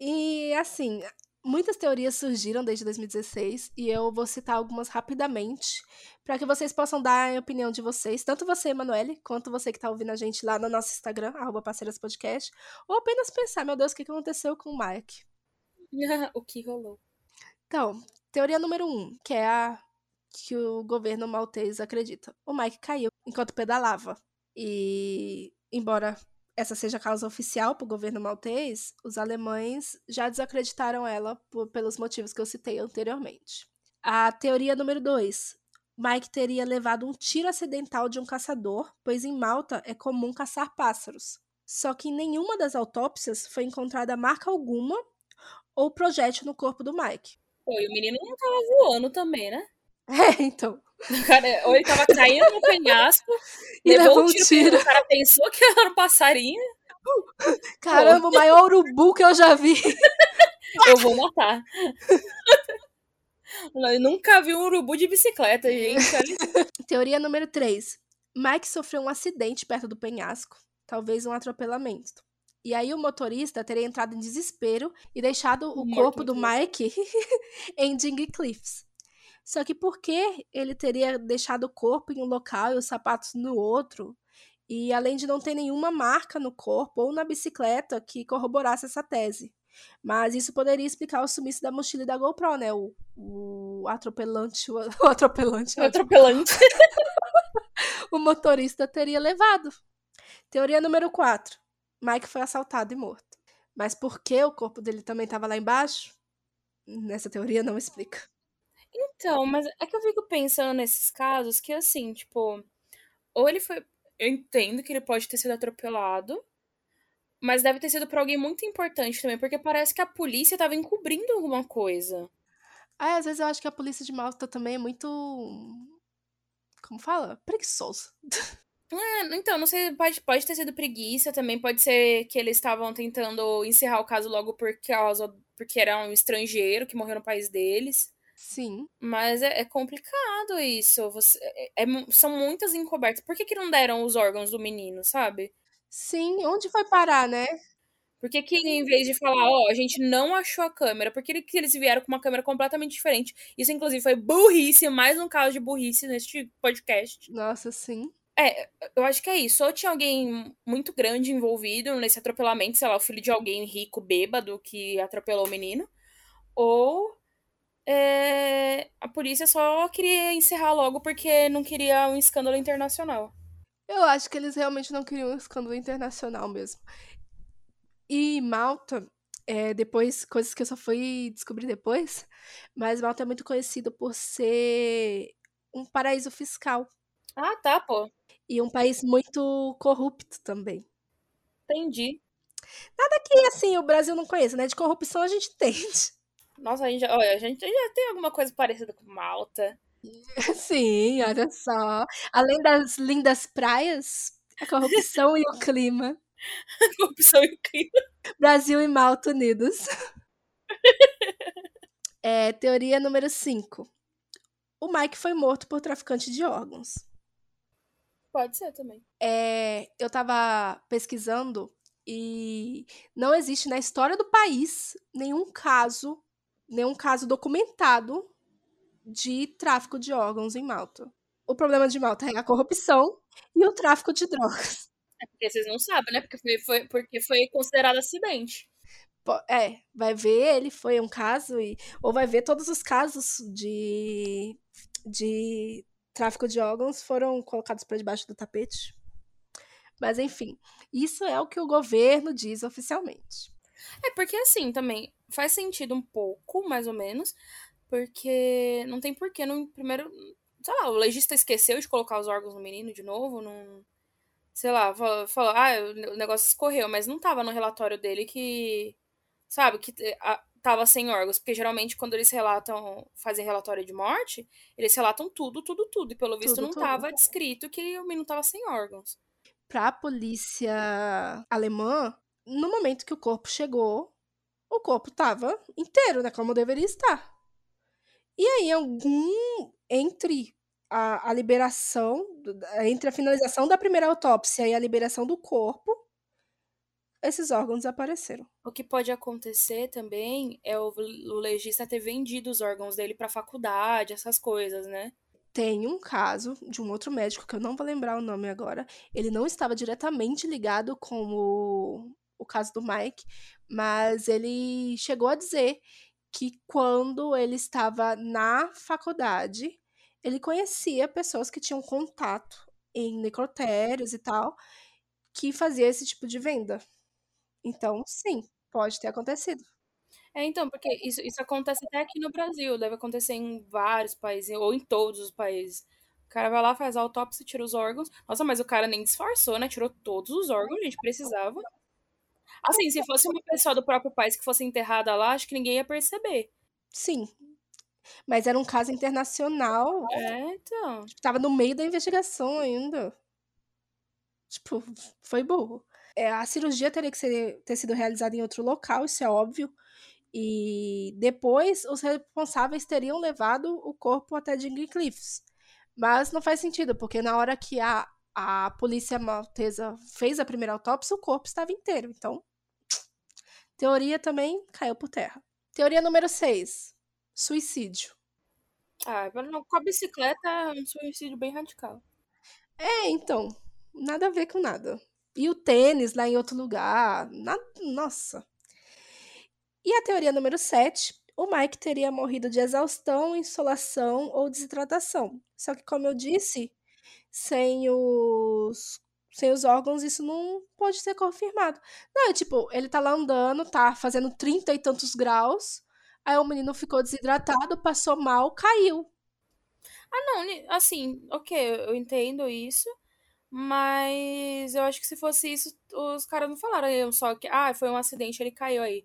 E 0.00 0.52
assim, 0.54 1.02
muitas 1.44 1.76
teorias 1.76 2.14
surgiram 2.14 2.64
desde 2.64 2.84
2016 2.84 3.72
e 3.76 3.88
eu 3.88 4.10
vou 4.10 4.26
citar 4.26 4.56
algumas 4.56 4.88
rapidamente 4.88 5.82
para 6.24 6.38
que 6.38 6.46
vocês 6.46 6.72
possam 6.72 7.02
dar 7.02 7.36
a 7.36 7.38
opinião 7.38 7.70
de 7.70 7.82
vocês, 7.82 8.24
tanto 8.24 8.46
você, 8.46 8.70
Emanuele, 8.70 9.20
quanto 9.22 9.50
você 9.50 9.70
que 9.70 9.78
está 9.78 9.90
ouvindo 9.90 10.10
a 10.10 10.16
gente 10.16 10.44
lá 10.46 10.58
no 10.58 10.68
nosso 10.68 10.92
Instagram, 10.92 11.32
arroba 11.36 11.60
Parceiras 11.60 11.98
Podcast, 11.98 12.50
ou 12.88 12.96
apenas 12.96 13.30
pensar, 13.30 13.64
meu 13.64 13.76
Deus, 13.76 13.92
o 13.92 13.96
que 13.96 14.04
que 14.04 14.10
aconteceu 14.10 14.56
com 14.56 14.70
o 14.70 14.78
Mike? 14.78 15.24
o 16.34 16.42
que 16.42 16.66
rolou? 16.66 16.98
Então, 17.66 18.00
teoria 18.32 18.58
número 18.58 18.86
um, 18.86 19.16
que 19.22 19.34
é 19.34 19.46
a 19.46 19.78
que 20.30 20.56
o 20.56 20.82
governo 20.82 21.28
maltês 21.28 21.78
acredita. 21.78 22.34
O 22.44 22.52
Mike 22.52 22.78
caiu 22.80 23.10
enquanto 23.24 23.54
pedalava. 23.54 24.16
E, 24.56 25.52
embora 25.72 26.16
essa 26.56 26.74
seja 26.74 26.96
a 26.96 27.00
causa 27.00 27.26
oficial 27.26 27.74
para 27.74 27.84
o 27.84 27.88
governo 27.88 28.20
maltês, 28.20 28.94
os 29.04 29.18
alemães 29.18 29.98
já 30.08 30.28
desacreditaram 30.28 31.06
ela 31.06 31.36
por- 31.50 31.66
pelos 31.68 31.98
motivos 31.98 32.32
que 32.32 32.40
eu 32.40 32.46
citei 32.46 32.78
anteriormente. 32.78 33.66
A 34.02 34.30
teoria 34.32 34.76
número 34.76 35.00
dois. 35.00 35.56
Mike 35.96 36.30
teria 36.30 36.64
levado 36.64 37.06
um 37.06 37.12
tiro 37.12 37.48
acidental 37.48 38.08
de 38.08 38.18
um 38.18 38.26
caçador, 38.26 38.92
pois 39.04 39.24
em 39.24 39.36
Malta 39.36 39.82
é 39.86 39.94
comum 39.94 40.32
caçar 40.32 40.74
pássaros. 40.74 41.38
Só 41.64 41.94
que 41.94 42.08
em 42.08 42.14
nenhuma 42.14 42.58
das 42.58 42.74
autópsias 42.74 43.46
foi 43.46 43.64
encontrada 43.64 44.16
marca 44.16 44.50
alguma 44.50 44.96
ou 45.74 45.90
projétil 45.90 46.46
no 46.46 46.54
corpo 46.54 46.82
do 46.84 46.92
Mike. 46.92 47.36
Pô, 47.64 47.72
e 47.80 47.88
o 47.88 47.92
menino 47.92 48.18
não 48.22 48.36
tava 48.36 48.60
voando 48.78 49.10
também, 49.10 49.50
né? 49.50 49.66
É, 50.38 50.42
então. 50.42 50.82
Cara, 51.26 51.62
ou 51.66 51.74
ele 51.74 51.84
tava 51.84 52.06
caindo 52.06 52.50
no 52.50 52.60
penhasco, 52.60 53.32
E 53.84 53.96
levou, 53.96 54.24
um 54.24 54.26
tiro, 54.26 54.44
tiro. 54.46 54.76
o 54.78 54.84
cara 54.84 55.04
pensou 55.04 55.50
que 55.50 55.64
era 55.64 55.90
um 55.90 55.94
passarinho. 55.94 56.60
Caramba, 57.80 58.28
o 58.28 58.32
maior 58.32 58.64
urubu 58.72 59.12
que 59.12 59.22
eu 59.22 59.34
já 59.34 59.54
vi. 59.54 59.74
Eu 60.86 60.96
vou 60.96 61.14
matar. 61.16 61.62
Eu 63.74 64.00
nunca 64.00 64.40
vi 64.40 64.54
um 64.54 64.64
urubu 64.64 64.96
de 64.96 65.06
bicicleta, 65.06 65.70
gente. 65.70 66.04
Teoria 66.88 67.18
número 67.20 67.46
3. 67.46 67.98
Mike 68.36 68.66
sofreu 68.66 69.02
um 69.02 69.08
acidente 69.08 69.64
perto 69.64 69.86
do 69.86 69.96
penhasco, 69.96 70.56
talvez 70.86 71.24
um 71.24 71.32
atropelamento. 71.32 72.22
E 72.64 72.74
aí 72.74 72.92
o 72.94 72.98
motorista 72.98 73.62
teria 73.62 73.84
entrado 73.84 74.14
em 74.14 74.18
desespero 74.18 74.92
e 75.14 75.20
deixado 75.20 75.70
o 75.70 75.88
corpo 75.94 76.24
do. 76.24 76.34
Mike 76.34 76.92
em 77.76 77.94
Dingy 77.96 78.26
Cliffs. 78.26 78.83
Só 79.44 79.62
que 79.62 79.74
por 79.74 79.98
que 79.98 80.46
ele 80.52 80.74
teria 80.74 81.18
deixado 81.18 81.64
o 81.64 81.68
corpo 81.68 82.12
em 82.12 82.22
um 82.22 82.24
local 82.24 82.72
e 82.72 82.76
os 82.76 82.86
sapatos 82.86 83.34
no 83.34 83.54
outro? 83.54 84.16
E 84.68 84.92
além 84.92 85.16
de 85.16 85.26
não 85.26 85.38
ter 85.38 85.54
nenhuma 85.54 85.90
marca 85.90 86.40
no 86.40 86.50
corpo 86.50 87.02
ou 87.02 87.12
na 87.12 87.22
bicicleta 87.22 88.00
que 88.00 88.24
corroborasse 88.24 88.86
essa 88.86 89.02
tese. 89.02 89.54
Mas 90.02 90.34
isso 90.34 90.52
poderia 90.52 90.86
explicar 90.86 91.22
o 91.22 91.28
sumiço 91.28 91.60
da 91.60 91.70
mochila 91.70 92.04
e 92.04 92.06
da 92.06 92.16
GoPro, 92.16 92.56
né? 92.56 92.72
O, 92.72 92.94
o 93.16 93.86
atropelante. 93.88 94.70
O, 94.72 94.76
o 95.04 95.06
atropelante. 95.06 95.78
O 95.78 95.84
atropelante. 95.84 96.52
o 98.10 98.18
motorista 98.18 98.88
teria 98.88 99.20
levado. 99.20 99.68
Teoria 100.48 100.80
número 100.80 101.10
4. 101.10 101.58
Mike 102.02 102.26
foi 102.26 102.40
assaltado 102.40 102.94
e 102.94 102.96
morto. 102.96 103.38
Mas 103.74 103.94
por 103.94 104.22
que 104.22 104.42
o 104.42 104.52
corpo 104.52 104.80
dele 104.80 105.02
também 105.02 105.24
estava 105.24 105.46
lá 105.46 105.56
embaixo? 105.56 106.14
Nessa 106.86 107.28
teoria 107.28 107.62
não 107.62 107.76
explica. 107.76 108.22
Então, 109.28 109.46
mas 109.46 109.66
é 109.80 109.86
que 109.86 109.96
eu 109.96 110.02
fico 110.02 110.22
pensando 110.28 110.76
nesses 110.76 111.10
casos 111.10 111.60
que 111.60 111.72
assim, 111.72 112.12
tipo, 112.12 112.62
ou 113.34 113.48
ele 113.48 113.60
foi. 113.60 113.84
Eu 114.18 114.28
entendo 114.28 114.82
que 114.82 114.92
ele 114.92 115.00
pode 115.00 115.28
ter 115.28 115.36
sido 115.38 115.52
atropelado, 115.52 116.42
mas 117.40 117.62
deve 117.62 117.80
ter 117.80 117.90
sido 117.90 118.06
por 118.06 118.18
alguém 118.18 118.36
muito 118.36 118.64
importante 118.64 119.20
também, 119.20 119.38
porque 119.38 119.58
parece 119.58 119.94
que 119.94 120.00
a 120.00 120.06
polícia 120.06 120.54
estava 120.54 120.74
encobrindo 120.74 121.32
alguma 121.32 121.64
coisa. 121.64 122.30
Ah, 122.98 123.16
às 123.16 123.24
vezes 123.24 123.40
eu 123.40 123.46
acho 123.46 123.60
que 123.60 123.68
a 123.68 123.72
polícia 123.72 124.04
de 124.04 124.12
Malta 124.12 124.46
também 124.48 124.76
é 124.76 124.78
muito. 124.78 125.08
Como 126.82 127.00
fala? 127.00 127.40
Preguiçoso. 127.44 128.12
É, 128.92 129.36
então, 129.36 129.58
não 129.58 129.66
sei, 129.66 129.92
pode, 129.94 130.20
pode 130.20 130.46
ter 130.46 130.54
sido 130.54 130.72
preguiça 130.72 131.32
também, 131.32 131.58
pode 131.58 131.80
ser 131.80 132.26
que 132.26 132.38
eles 132.38 132.56
estavam 132.56 132.94
tentando 132.94 133.64
encerrar 133.64 133.98
o 134.00 134.04
caso 134.04 134.28
logo 134.28 134.54
por 134.54 134.78
causa, 134.80 135.34
porque 135.56 135.80
era 135.80 135.98
um 136.06 136.12
estrangeiro 136.12 136.86
que 136.86 136.94
morreu 136.96 137.16
no 137.16 137.22
país 137.22 137.48
deles. 137.48 138.13
Sim. 138.34 138.88
Mas 139.00 139.42
é, 139.42 139.60
é 139.60 139.64
complicado 139.64 140.58
isso. 140.58 141.10
Você, 141.10 141.38
é, 141.42 141.84
é 141.84 141.86
são 142.10 142.30
muitas 142.30 142.74
encobertas. 142.74 143.24
Por 143.24 143.36
que, 143.36 143.44
que 143.44 143.54
não 143.54 143.70
deram 143.70 144.04
os 144.04 144.16
órgãos 144.16 144.50
do 144.50 144.58
menino, 144.58 145.04
sabe? 145.04 145.52
Sim, 145.88 146.44
onde 146.46 146.68
foi 146.68 146.84
parar, 146.86 147.28
né? 147.28 147.46
Por 148.20 148.30
que, 148.30 148.42
que 148.42 148.56
em 148.56 148.84
vez 148.84 149.06
de 149.06 149.14
falar, 149.14 149.36
ó, 149.36 149.64
oh, 149.64 149.70
a 149.70 149.74
gente 149.74 150.00
não 150.00 150.34
achou 150.34 150.64
a 150.64 150.70
câmera, 150.70 151.10
por 151.10 151.22
que, 151.22 151.42
que 151.42 151.58
eles 151.58 151.74
vieram 151.74 152.00
com 152.00 152.08
uma 152.10 152.20
câmera 152.20 152.42
completamente 152.42 152.92
diferente? 152.92 153.34
Isso, 153.56 153.70
inclusive, 153.70 154.02
foi 154.02 154.16
burrice, 154.16 154.88
mais 154.88 155.20
um 155.20 155.28
caso 155.28 155.52
de 155.52 155.60
burrice 155.60 156.08
neste 156.08 156.50
podcast. 156.60 157.30
Nossa, 157.30 157.70
sim. 157.70 158.10
É, 158.36 158.68
eu 158.96 159.04
acho 159.04 159.22
que 159.22 159.28
é 159.30 159.36
isso. 159.36 159.62
Ou 159.62 159.72
tinha 159.72 159.90
alguém 159.90 160.54
muito 160.66 160.92
grande 160.92 161.32
envolvido 161.32 161.94
nesse 161.96 162.18
atropelamento, 162.18 162.78
sei 162.78 162.88
lá, 162.88 162.96
o 162.96 163.00
filho 163.00 163.20
de 163.20 163.30
alguém 163.30 163.64
rico, 163.64 164.00
bêbado, 164.00 164.58
que 164.58 164.98
atropelou 165.00 165.46
o 165.46 165.50
menino. 165.50 165.86
Ou 166.54 167.16
é, 167.86 168.90
a 169.00 169.08
polícia 169.08 169.46
só 169.46 169.88
queria 169.88 170.32
encerrar 170.32 170.72
logo 170.72 171.00
porque 171.00 171.48
não 171.48 171.62
queria 171.62 172.08
um 172.08 172.16
escândalo 172.16 172.56
internacional. 172.56 173.34
Eu 173.88 174.02
acho 174.04 174.30
que 174.30 174.38
eles 174.38 174.56
realmente 174.56 174.92
não 174.92 175.04
queriam 175.04 175.30
um 175.30 175.36
escândalo 175.36 175.74
internacional 175.74 176.48
mesmo. 176.48 176.80
E 178.08 178.40
Malta, 178.40 179.06
é, 179.46 179.74
depois, 179.74 180.24
coisas 180.24 180.54
que 180.54 180.62
eu 180.62 180.66
só 180.66 180.76
fui 180.76 181.30
descobrir 181.34 181.66
depois, 181.66 182.26
mas 182.74 183.00
Malta 183.00 183.22
é 183.22 183.26
muito 183.26 183.44
conhecido 183.44 183.92
por 183.92 184.14
ser 184.14 185.34
um 185.74 185.84
paraíso 185.84 186.30
fiscal. 186.30 186.88
Ah, 187.36 187.56
tá, 187.56 187.80
pô. 187.80 188.10
E 188.48 188.62
um 188.62 188.70
país 188.70 189.02
muito 189.02 189.76
corrupto 189.80 190.40
também. 190.42 190.86
Entendi. 191.64 192.20
Nada 192.98 193.22
que, 193.26 193.38
assim, 193.46 193.76
o 193.76 193.82
Brasil 193.82 194.14
não 194.14 194.26
conheça, 194.26 194.56
né? 194.56 194.66
De 194.66 194.76
corrupção 194.76 195.22
a 195.22 195.28
gente 195.28 195.50
entende. 195.54 196.12
Nossa, 196.58 196.84
a 196.84 196.90
gente, 196.90 197.04
olha, 197.04 197.34
a 197.34 197.38
gente 197.38 197.60
já 197.60 197.92
tem 197.94 198.08
alguma 198.08 198.30
coisa 198.30 198.52
parecida 198.54 198.92
com 198.92 199.04
Malta. 199.04 199.78
Sim, 200.54 201.22
olha 201.22 201.50
só. 201.50 202.06
Além 202.32 202.58
das 202.62 202.98
lindas 202.98 203.46
praias, 203.46 204.32
a 204.60 204.66
corrupção 204.66 205.36
e 205.36 205.42
o 205.42 205.58
clima. 205.58 206.16
A 206.82 206.96
corrupção 206.96 207.42
e 207.42 207.54
o 207.54 207.58
clima. 207.62 208.00
Brasil 208.38 208.80
e 208.80 208.88
Malta 208.88 209.30
unidos. 209.30 209.86
É, 212.26 212.54
teoria 212.54 212.98
número 212.98 213.28
5. 213.28 213.86
O 214.80 214.90
Mike 214.90 215.14
foi 215.14 215.34
morto 215.34 215.68
por 215.68 215.78
traficante 215.78 216.30
de 216.30 216.42
órgãos. 216.42 216.94
Pode 218.32 218.56
ser 218.56 218.72
também. 218.72 219.04
É, 219.22 219.86
eu 219.98 220.08
tava 220.08 220.82
pesquisando 220.88 221.70
e 222.06 222.86
não 223.14 223.34
existe 223.34 223.68
na 223.68 223.76
história 223.76 224.16
do 224.16 224.24
país 224.30 224.96
nenhum 225.14 225.52
caso, 225.52 226.23
nenhum 226.74 226.94
caso 226.94 227.26
documentado 227.26 228.28
de 229.04 229.46
tráfico 229.58 229.98
de 229.98 230.12
órgãos 230.12 230.54
em 230.54 230.64
Malta. 230.64 231.10
O 231.46 231.54
problema 231.54 231.88
de 231.88 231.98
Malta 231.98 232.26
é 232.26 232.38
a 232.38 232.42
corrupção 232.42 233.18
e 233.54 233.66
o 233.66 233.72
tráfico 233.72 234.12
de 234.12 234.26
drogas. 234.26 234.88
É 235.22 235.26
porque 235.26 235.50
vocês 235.50 235.66
não 235.66 235.78
sabem, 235.78 236.12
né? 236.12 236.20
Porque 236.20 236.38
foi, 236.38 236.58
foi 236.58 236.88
porque 236.88 237.20
foi 237.20 237.48
considerado 237.52 237.98
acidente. 237.98 238.68
É, 239.48 239.78
vai 239.94 240.14
ver, 240.14 240.56
ele 240.56 240.70
foi 240.70 241.00
um 241.00 241.08
caso, 241.08 241.58
e, 241.58 241.78
ou 242.02 242.12
vai 242.12 242.26
ver 242.26 242.42
todos 242.42 242.68
os 242.68 242.82
casos 242.82 243.36
de, 243.54 244.58
de 245.06 245.84
tráfico 246.12 246.46
de 246.46 246.60
órgãos 246.60 247.02
foram 247.02 247.40
colocados 247.42 247.84
para 247.84 247.96
debaixo 247.96 248.26
do 248.26 248.34
tapete. 248.34 248.94
Mas 250.00 250.18
enfim, 250.18 250.58
isso 250.92 251.24
é 251.24 251.40
o 251.40 251.46
que 251.46 251.58
o 251.58 251.66
governo 251.66 252.34
diz 252.34 252.62
oficialmente. 252.62 253.54
É 254.04 254.10
porque 254.10 254.36
assim 254.36 254.72
também 254.72 255.12
faz 255.34 255.52
sentido 255.52 255.94
um 255.94 256.02
pouco, 256.02 256.68
mais 256.68 256.86
ou 256.86 256.92
menos, 256.92 257.34
porque 257.88 258.84
não 258.86 259.00
tem 259.00 259.12
porquê 259.12 259.44
no 259.44 259.66
primeiro, 259.68 260.10
sei 260.62 260.74
lá, 260.74 260.90
o 260.90 260.96
legista 260.96 261.34
esqueceu 261.34 261.78
de 261.78 261.88
colocar 261.88 262.18
os 262.18 262.28
órgãos 262.28 262.54
no 262.54 262.60
menino 262.60 262.92
de 262.92 263.02
novo, 263.02 263.42
não 263.42 263.84
sei 264.54 264.70
lá, 264.70 264.94
falou, 264.94 265.52
ah, 265.52 265.70
o 266.12 266.16
negócio 266.16 266.46
escorreu, 266.46 266.88
mas 266.88 267.08
não 267.08 267.18
tava 267.18 267.42
no 267.42 267.50
relatório 267.50 267.98
dele 267.98 268.24
que 268.24 268.96
sabe, 269.48 269.78
que 269.78 269.92
a, 270.20 270.40
tava 270.62 270.86
sem 270.86 271.10
órgãos, 271.10 271.38
porque 271.38 271.54
geralmente 271.54 271.96
quando 271.96 272.14
eles 272.14 272.30
relatam, 272.30 273.06
fazem 273.14 273.44
relatório 273.44 273.84
de 273.84 273.92
morte, 273.92 274.48
eles 274.78 274.94
relatam 274.94 275.28
tudo, 275.28 275.60
tudo, 275.60 275.86
tudo, 275.90 276.12
e 276.12 276.14
pelo 276.14 276.38
visto 276.38 276.54
tudo, 276.54 276.62
não 276.62 276.70
tudo. 276.70 276.82
tava 276.82 277.12
descrito 277.12 277.68
que 277.68 277.98
o 277.98 278.06
menino 278.06 278.24
tava 278.24 278.42
sem 278.42 278.66
órgãos. 278.68 279.18
Pra 279.68 279.90
polícia 279.90 281.44
alemã, 281.50 282.16
no 282.46 282.70
momento 282.70 283.04
que 283.04 283.12
o 283.12 283.18
corpo 283.18 283.48
chegou, 283.48 284.13
o 284.76 284.80
corpo 284.80 285.10
tava 285.10 285.58
inteiro, 285.76 286.22
né, 286.22 286.30
como 286.30 286.54
deveria 286.54 286.84
estar. 286.84 287.32
E 288.36 288.46
aí, 288.46 288.72
algum 288.72 289.72
entre 289.88 290.54
a, 290.90 291.30
a 291.30 291.32
liberação, 291.32 292.24
entre 292.82 293.08
a 293.08 293.12
finalização 293.12 293.66
da 293.66 293.78
primeira 293.78 294.06
autópsia 294.06 294.66
e 294.66 294.74
a 294.74 294.78
liberação 294.78 295.26
do 295.26 295.36
corpo, 295.36 295.92
esses 297.22 297.50
órgãos 297.50 297.86
apareceram. 297.86 298.46
O 298.64 298.70
que 298.70 298.84
pode 298.84 299.10
acontecer 299.10 299.88
também 299.88 300.60
é 300.62 300.78
o, 300.78 300.92
o 300.96 301.40
legista 301.40 301.86
ter 301.86 301.98
vendido 301.98 302.50
os 302.50 302.60
órgãos 302.60 302.96
dele 302.96 303.14
para 303.14 303.28
faculdade, 303.28 304.12
essas 304.12 304.38
coisas, 304.38 304.86
né? 304.86 305.12
Tem 305.52 305.86
um 305.86 305.98
caso 305.98 306.54
de 306.68 306.82
um 306.82 306.90
outro 306.90 307.10
médico 307.10 307.46
que 307.46 307.54
eu 307.54 307.60
não 307.60 307.76
vou 307.76 307.86
lembrar 307.86 308.18
o 308.18 308.22
nome 308.22 308.48
agora. 308.48 308.86
Ele 309.14 309.30
não 309.30 309.46
estava 309.46 309.74
diretamente 309.74 310.46
ligado 310.46 310.96
com 310.96 311.32
o, 311.32 312.12
o 312.38 312.44
caso 312.46 312.72
do 312.74 312.82
Mike, 312.82 313.24
mas 313.70 314.28
ele 314.28 314.96
chegou 314.98 315.28
a 315.28 315.34
dizer 315.34 315.80
que 316.32 316.60
quando 316.66 317.36
ele 317.36 317.54
estava 317.56 318.16
na 318.16 318.72
faculdade, 318.74 319.78
ele 320.22 320.40
conhecia 320.40 321.06
pessoas 321.08 321.50
que 321.50 321.60
tinham 321.60 321.80
contato 321.82 322.56
em 322.94 323.20
necrotérios 323.20 324.12
e 324.12 324.18
tal, 324.18 324.56
que 325.34 325.52
fazia 325.52 325.88
esse 325.88 326.06
tipo 326.06 326.26
de 326.26 326.38
venda. 326.38 326.78
Então, 327.64 328.02
sim, 328.06 328.42
pode 328.70 329.00
ter 329.00 329.08
acontecido. 329.08 329.62
É, 330.34 330.44
então, 330.44 330.68
porque 330.70 330.88
isso, 331.06 331.20
isso 331.22 331.40
acontece 331.42 331.84
até 331.86 332.00
aqui 332.00 332.18
no 332.20 332.30
Brasil, 332.30 332.78
deve 332.78 332.96
acontecer 332.96 333.34
em 333.34 333.62
vários 333.68 334.14
países, 334.14 334.56
ou 334.56 334.74
em 334.74 334.80
todos 334.80 335.20
os 335.20 335.30
países. 335.30 335.86
O 336.26 336.28
cara 336.28 336.50
vai 336.50 336.62
lá, 336.62 336.74
faz 336.74 336.96
a 336.96 337.00
autópsia, 337.02 337.44
tira 337.46 337.64
os 337.64 337.74
órgãos. 337.74 338.10
Nossa, 338.28 338.44
mas 338.44 338.60
o 338.60 338.64
cara 338.64 338.86
nem 338.88 339.04
disfarçou, 339.04 339.58
né? 339.58 339.68
Tirou 339.68 339.90
todos 339.90 340.30
os 340.30 340.50
órgãos, 340.50 340.80
a 340.80 340.84
gente 340.84 340.96
precisava. 341.00 341.60
Assim, 342.62 342.90
se 342.90 343.04
fosse 343.04 343.28
uma 343.28 343.40
pessoa 343.42 343.74
do 343.74 343.84
próprio 343.84 344.10
país 344.10 344.36
que 344.36 344.44
fosse 344.44 344.64
enterrada 344.64 345.14
lá, 345.14 345.32
acho 345.32 345.48
que 345.48 345.54
ninguém 345.54 345.76
ia 345.76 345.84
perceber. 345.84 346.50
Sim. 346.90 347.26
Mas 348.26 348.46
era 348.46 348.58
um 348.58 348.64
caso 348.64 348.92
internacional. 348.92 350.06
É, 350.12 350.54
então. 350.54 351.06
Tava 351.20 351.38
no 351.38 351.50
meio 351.50 351.74
da 351.74 351.84
investigação 351.84 352.58
ainda. 352.58 353.16
Tipo, 354.48 354.82
foi 355.22 355.42
burro. 355.42 355.84
É, 356.16 356.30
a 356.30 356.46
cirurgia 356.46 356.90
teria 356.90 357.10
que 357.10 357.18
ser, 357.18 357.60
ter 357.64 357.76
sido 357.76 357.92
realizada 357.92 358.36
em 358.36 358.42
outro 358.42 358.62
local, 358.62 359.04
isso 359.04 359.24
é 359.24 359.28
óbvio. 359.28 359.72
E 360.32 361.14
depois 361.16 361.84
os 361.84 362.00
responsáveis 362.00 362.84
teriam 362.84 363.18
levado 363.18 363.66
o 363.84 363.94
corpo 363.94 364.36
até 364.36 364.56
Dingley 364.56 364.86
Cliffs. 364.86 365.42
Mas 365.96 366.32
não 366.32 366.42
faz 366.42 366.60
sentido, 366.60 366.94
porque 366.94 367.22
na 367.22 367.36
hora 367.36 367.56
que 367.56 367.80
a, 367.80 368.06
a 368.34 368.70
polícia 368.72 369.18
maltesa 369.18 369.96
fez 370.16 370.40
a 370.40 370.44
primeira 370.44 370.72
autópsia, 370.72 371.14
o 371.14 371.20
corpo 371.20 371.46
estava 371.46 371.72
inteiro. 371.72 372.10
Então, 372.10 372.42
teoria 373.76 374.18
também 374.18 374.64
caiu 374.72 374.94
por 374.94 375.08
terra. 375.08 375.42
Teoria 375.72 376.00
número 376.00 376.28
6. 376.28 376.94
Suicídio. 377.34 378.14
Ah, 379.06 379.30
com 379.30 379.76
a 379.76 379.80
bicicleta 379.80 380.48
é 380.48 380.72
um 380.72 380.86
suicídio 380.86 381.36
bem 381.36 381.52
radical. 381.52 382.02
É, 382.78 383.08
então. 383.08 383.48
Nada 383.92 384.26
a 384.26 384.30
ver 384.30 384.46
com 384.46 384.60
nada. 384.60 385.00
E 385.36 385.48
o 385.48 385.54
tênis 385.54 386.14
lá 386.14 386.28
em 386.28 386.36
outro 386.36 386.56
lugar. 386.56 387.30
Nada, 387.30 387.62
nossa. 387.82 388.46
E 389.84 389.92
a 389.94 390.02
teoria 390.02 390.32
número 390.32 390.56
7, 390.56 391.14
o 391.36 391.46
Mike 391.46 391.78
teria 391.78 392.10
morrido 392.10 392.48
de 392.48 392.58
exaustão, 392.58 393.36
insolação 393.36 394.30
ou 394.32 394.48
desidratação. 394.48 395.40
Só 395.56 395.74
que, 395.74 395.84
como 395.84 396.06
eu 396.06 396.14
disse, 396.14 396.72
sem 397.34 397.90
os, 397.90 399.00
sem 399.32 399.50
os 399.50 399.64
órgãos, 399.64 400.04
isso 400.04 400.22
não 400.22 400.62
pode 400.76 401.00
ser 401.00 401.16
confirmado. 401.16 401.80
Não, 402.14 402.30
é 402.30 402.32
tipo, 402.32 402.68
ele 402.70 402.88
tá 402.88 403.00
lá 403.00 403.10
andando, 403.10 403.68
tá 403.68 403.92
fazendo 403.92 404.30
30 404.30 404.72
e 404.72 404.78
tantos 404.78 405.16
graus, 405.16 405.82
aí 406.24 406.38
o 406.38 406.44
menino 406.44 406.72
ficou 406.72 407.02
desidratado, 407.02 407.76
passou 407.82 408.16
mal, 408.16 408.52
caiu. 408.52 409.10
Ah, 410.12 410.22
não, 410.26 410.76
assim, 410.76 411.26
ok, 411.28 411.56
eu 411.88 411.94
entendo 411.96 412.48
isso, 412.48 412.88
mas 413.50 414.76
eu 414.76 414.84
acho 414.84 415.00
que 415.00 415.06
se 415.06 415.16
fosse 415.16 415.52
isso, 415.52 415.76
os 415.92 416.26
caras 416.26 416.48
não 416.48 416.56
falaram 416.56 417.10
só 417.10 417.34
que, 417.34 417.48
ah, 417.48 417.74
foi 417.74 417.90
um 417.90 417.96
acidente, 417.96 418.40
ele 418.42 418.52
caiu 418.52 418.82
aí. 418.82 419.04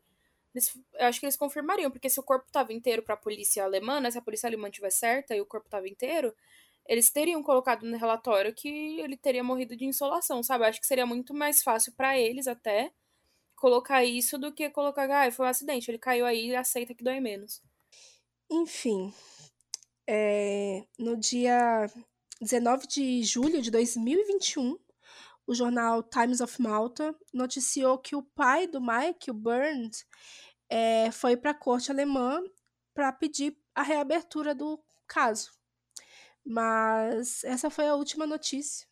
Eles, 0.53 0.75
eu 0.93 1.07
acho 1.07 1.19
que 1.19 1.25
eles 1.25 1.37
confirmariam, 1.37 1.91
porque 1.91 2.09
se 2.09 2.19
o 2.19 2.23
corpo 2.23 2.51
tava 2.51 2.73
inteiro 2.73 3.01
pra 3.03 3.17
polícia 3.17 3.63
alemã, 3.63 3.99
né, 3.99 4.11
se 4.11 4.19
a 4.19 4.21
polícia 4.21 4.47
alemã 4.47 4.67
estiver 4.69 4.91
certa 4.91 5.35
e 5.35 5.41
o 5.41 5.47
corpo 5.47 5.69
tava 5.69 5.87
inteiro, 5.87 6.35
eles 6.89 7.11
teriam 7.11 7.43
colocado 7.43 7.85
no 7.85 7.95
relatório 7.95 8.53
que 8.53 8.99
ele 8.99 9.15
teria 9.15 9.43
morrido 9.43 9.77
de 9.77 9.85
insolação, 9.85 10.41
sabe? 10.41 10.65
Acho 10.65 10.81
que 10.81 10.87
seria 10.87 11.05
muito 11.05 11.35
mais 11.35 11.61
fácil 11.61 11.93
para 11.95 12.17
eles 12.17 12.47
até 12.47 12.91
colocar 13.55 14.03
isso 14.03 14.39
do 14.39 14.51
que 14.51 14.69
colocar, 14.71 15.07
ah, 15.11 15.31
foi 15.31 15.45
um 15.45 15.49
acidente, 15.49 15.91
ele 15.91 15.99
caiu 15.99 16.25
aí 16.25 16.47
e 16.47 16.55
aceita 16.55 16.95
que 16.95 17.03
dói 17.03 17.19
menos. 17.19 17.61
Enfim, 18.49 19.13
é, 20.09 20.83
no 20.97 21.15
dia 21.15 21.85
19 22.41 22.87
de 22.87 23.21
julho 23.23 23.61
de 23.61 23.69
2021, 23.69 24.75
o 25.45 25.53
jornal 25.53 26.01
Times 26.01 26.41
of 26.41 26.59
Malta 26.59 27.15
noticiou 27.31 27.99
que 27.99 28.15
o 28.15 28.23
pai 28.23 28.65
do 28.65 28.81
Mike, 28.81 29.29
o 29.29 29.33
Burns, 29.35 30.07
é, 30.67 31.11
foi 31.11 31.37
para 31.37 31.51
a 31.51 31.55
corte 31.55 31.91
alemã 31.91 32.41
para 32.95 33.13
pedir 33.13 33.55
a 33.75 33.83
reabertura 33.83 34.55
do 34.55 34.83
caso. 35.05 35.58
Mas 36.51 37.43
essa 37.43 37.69
foi 37.69 37.87
a 37.87 37.93
última 37.93 38.25
notícia 38.25 38.87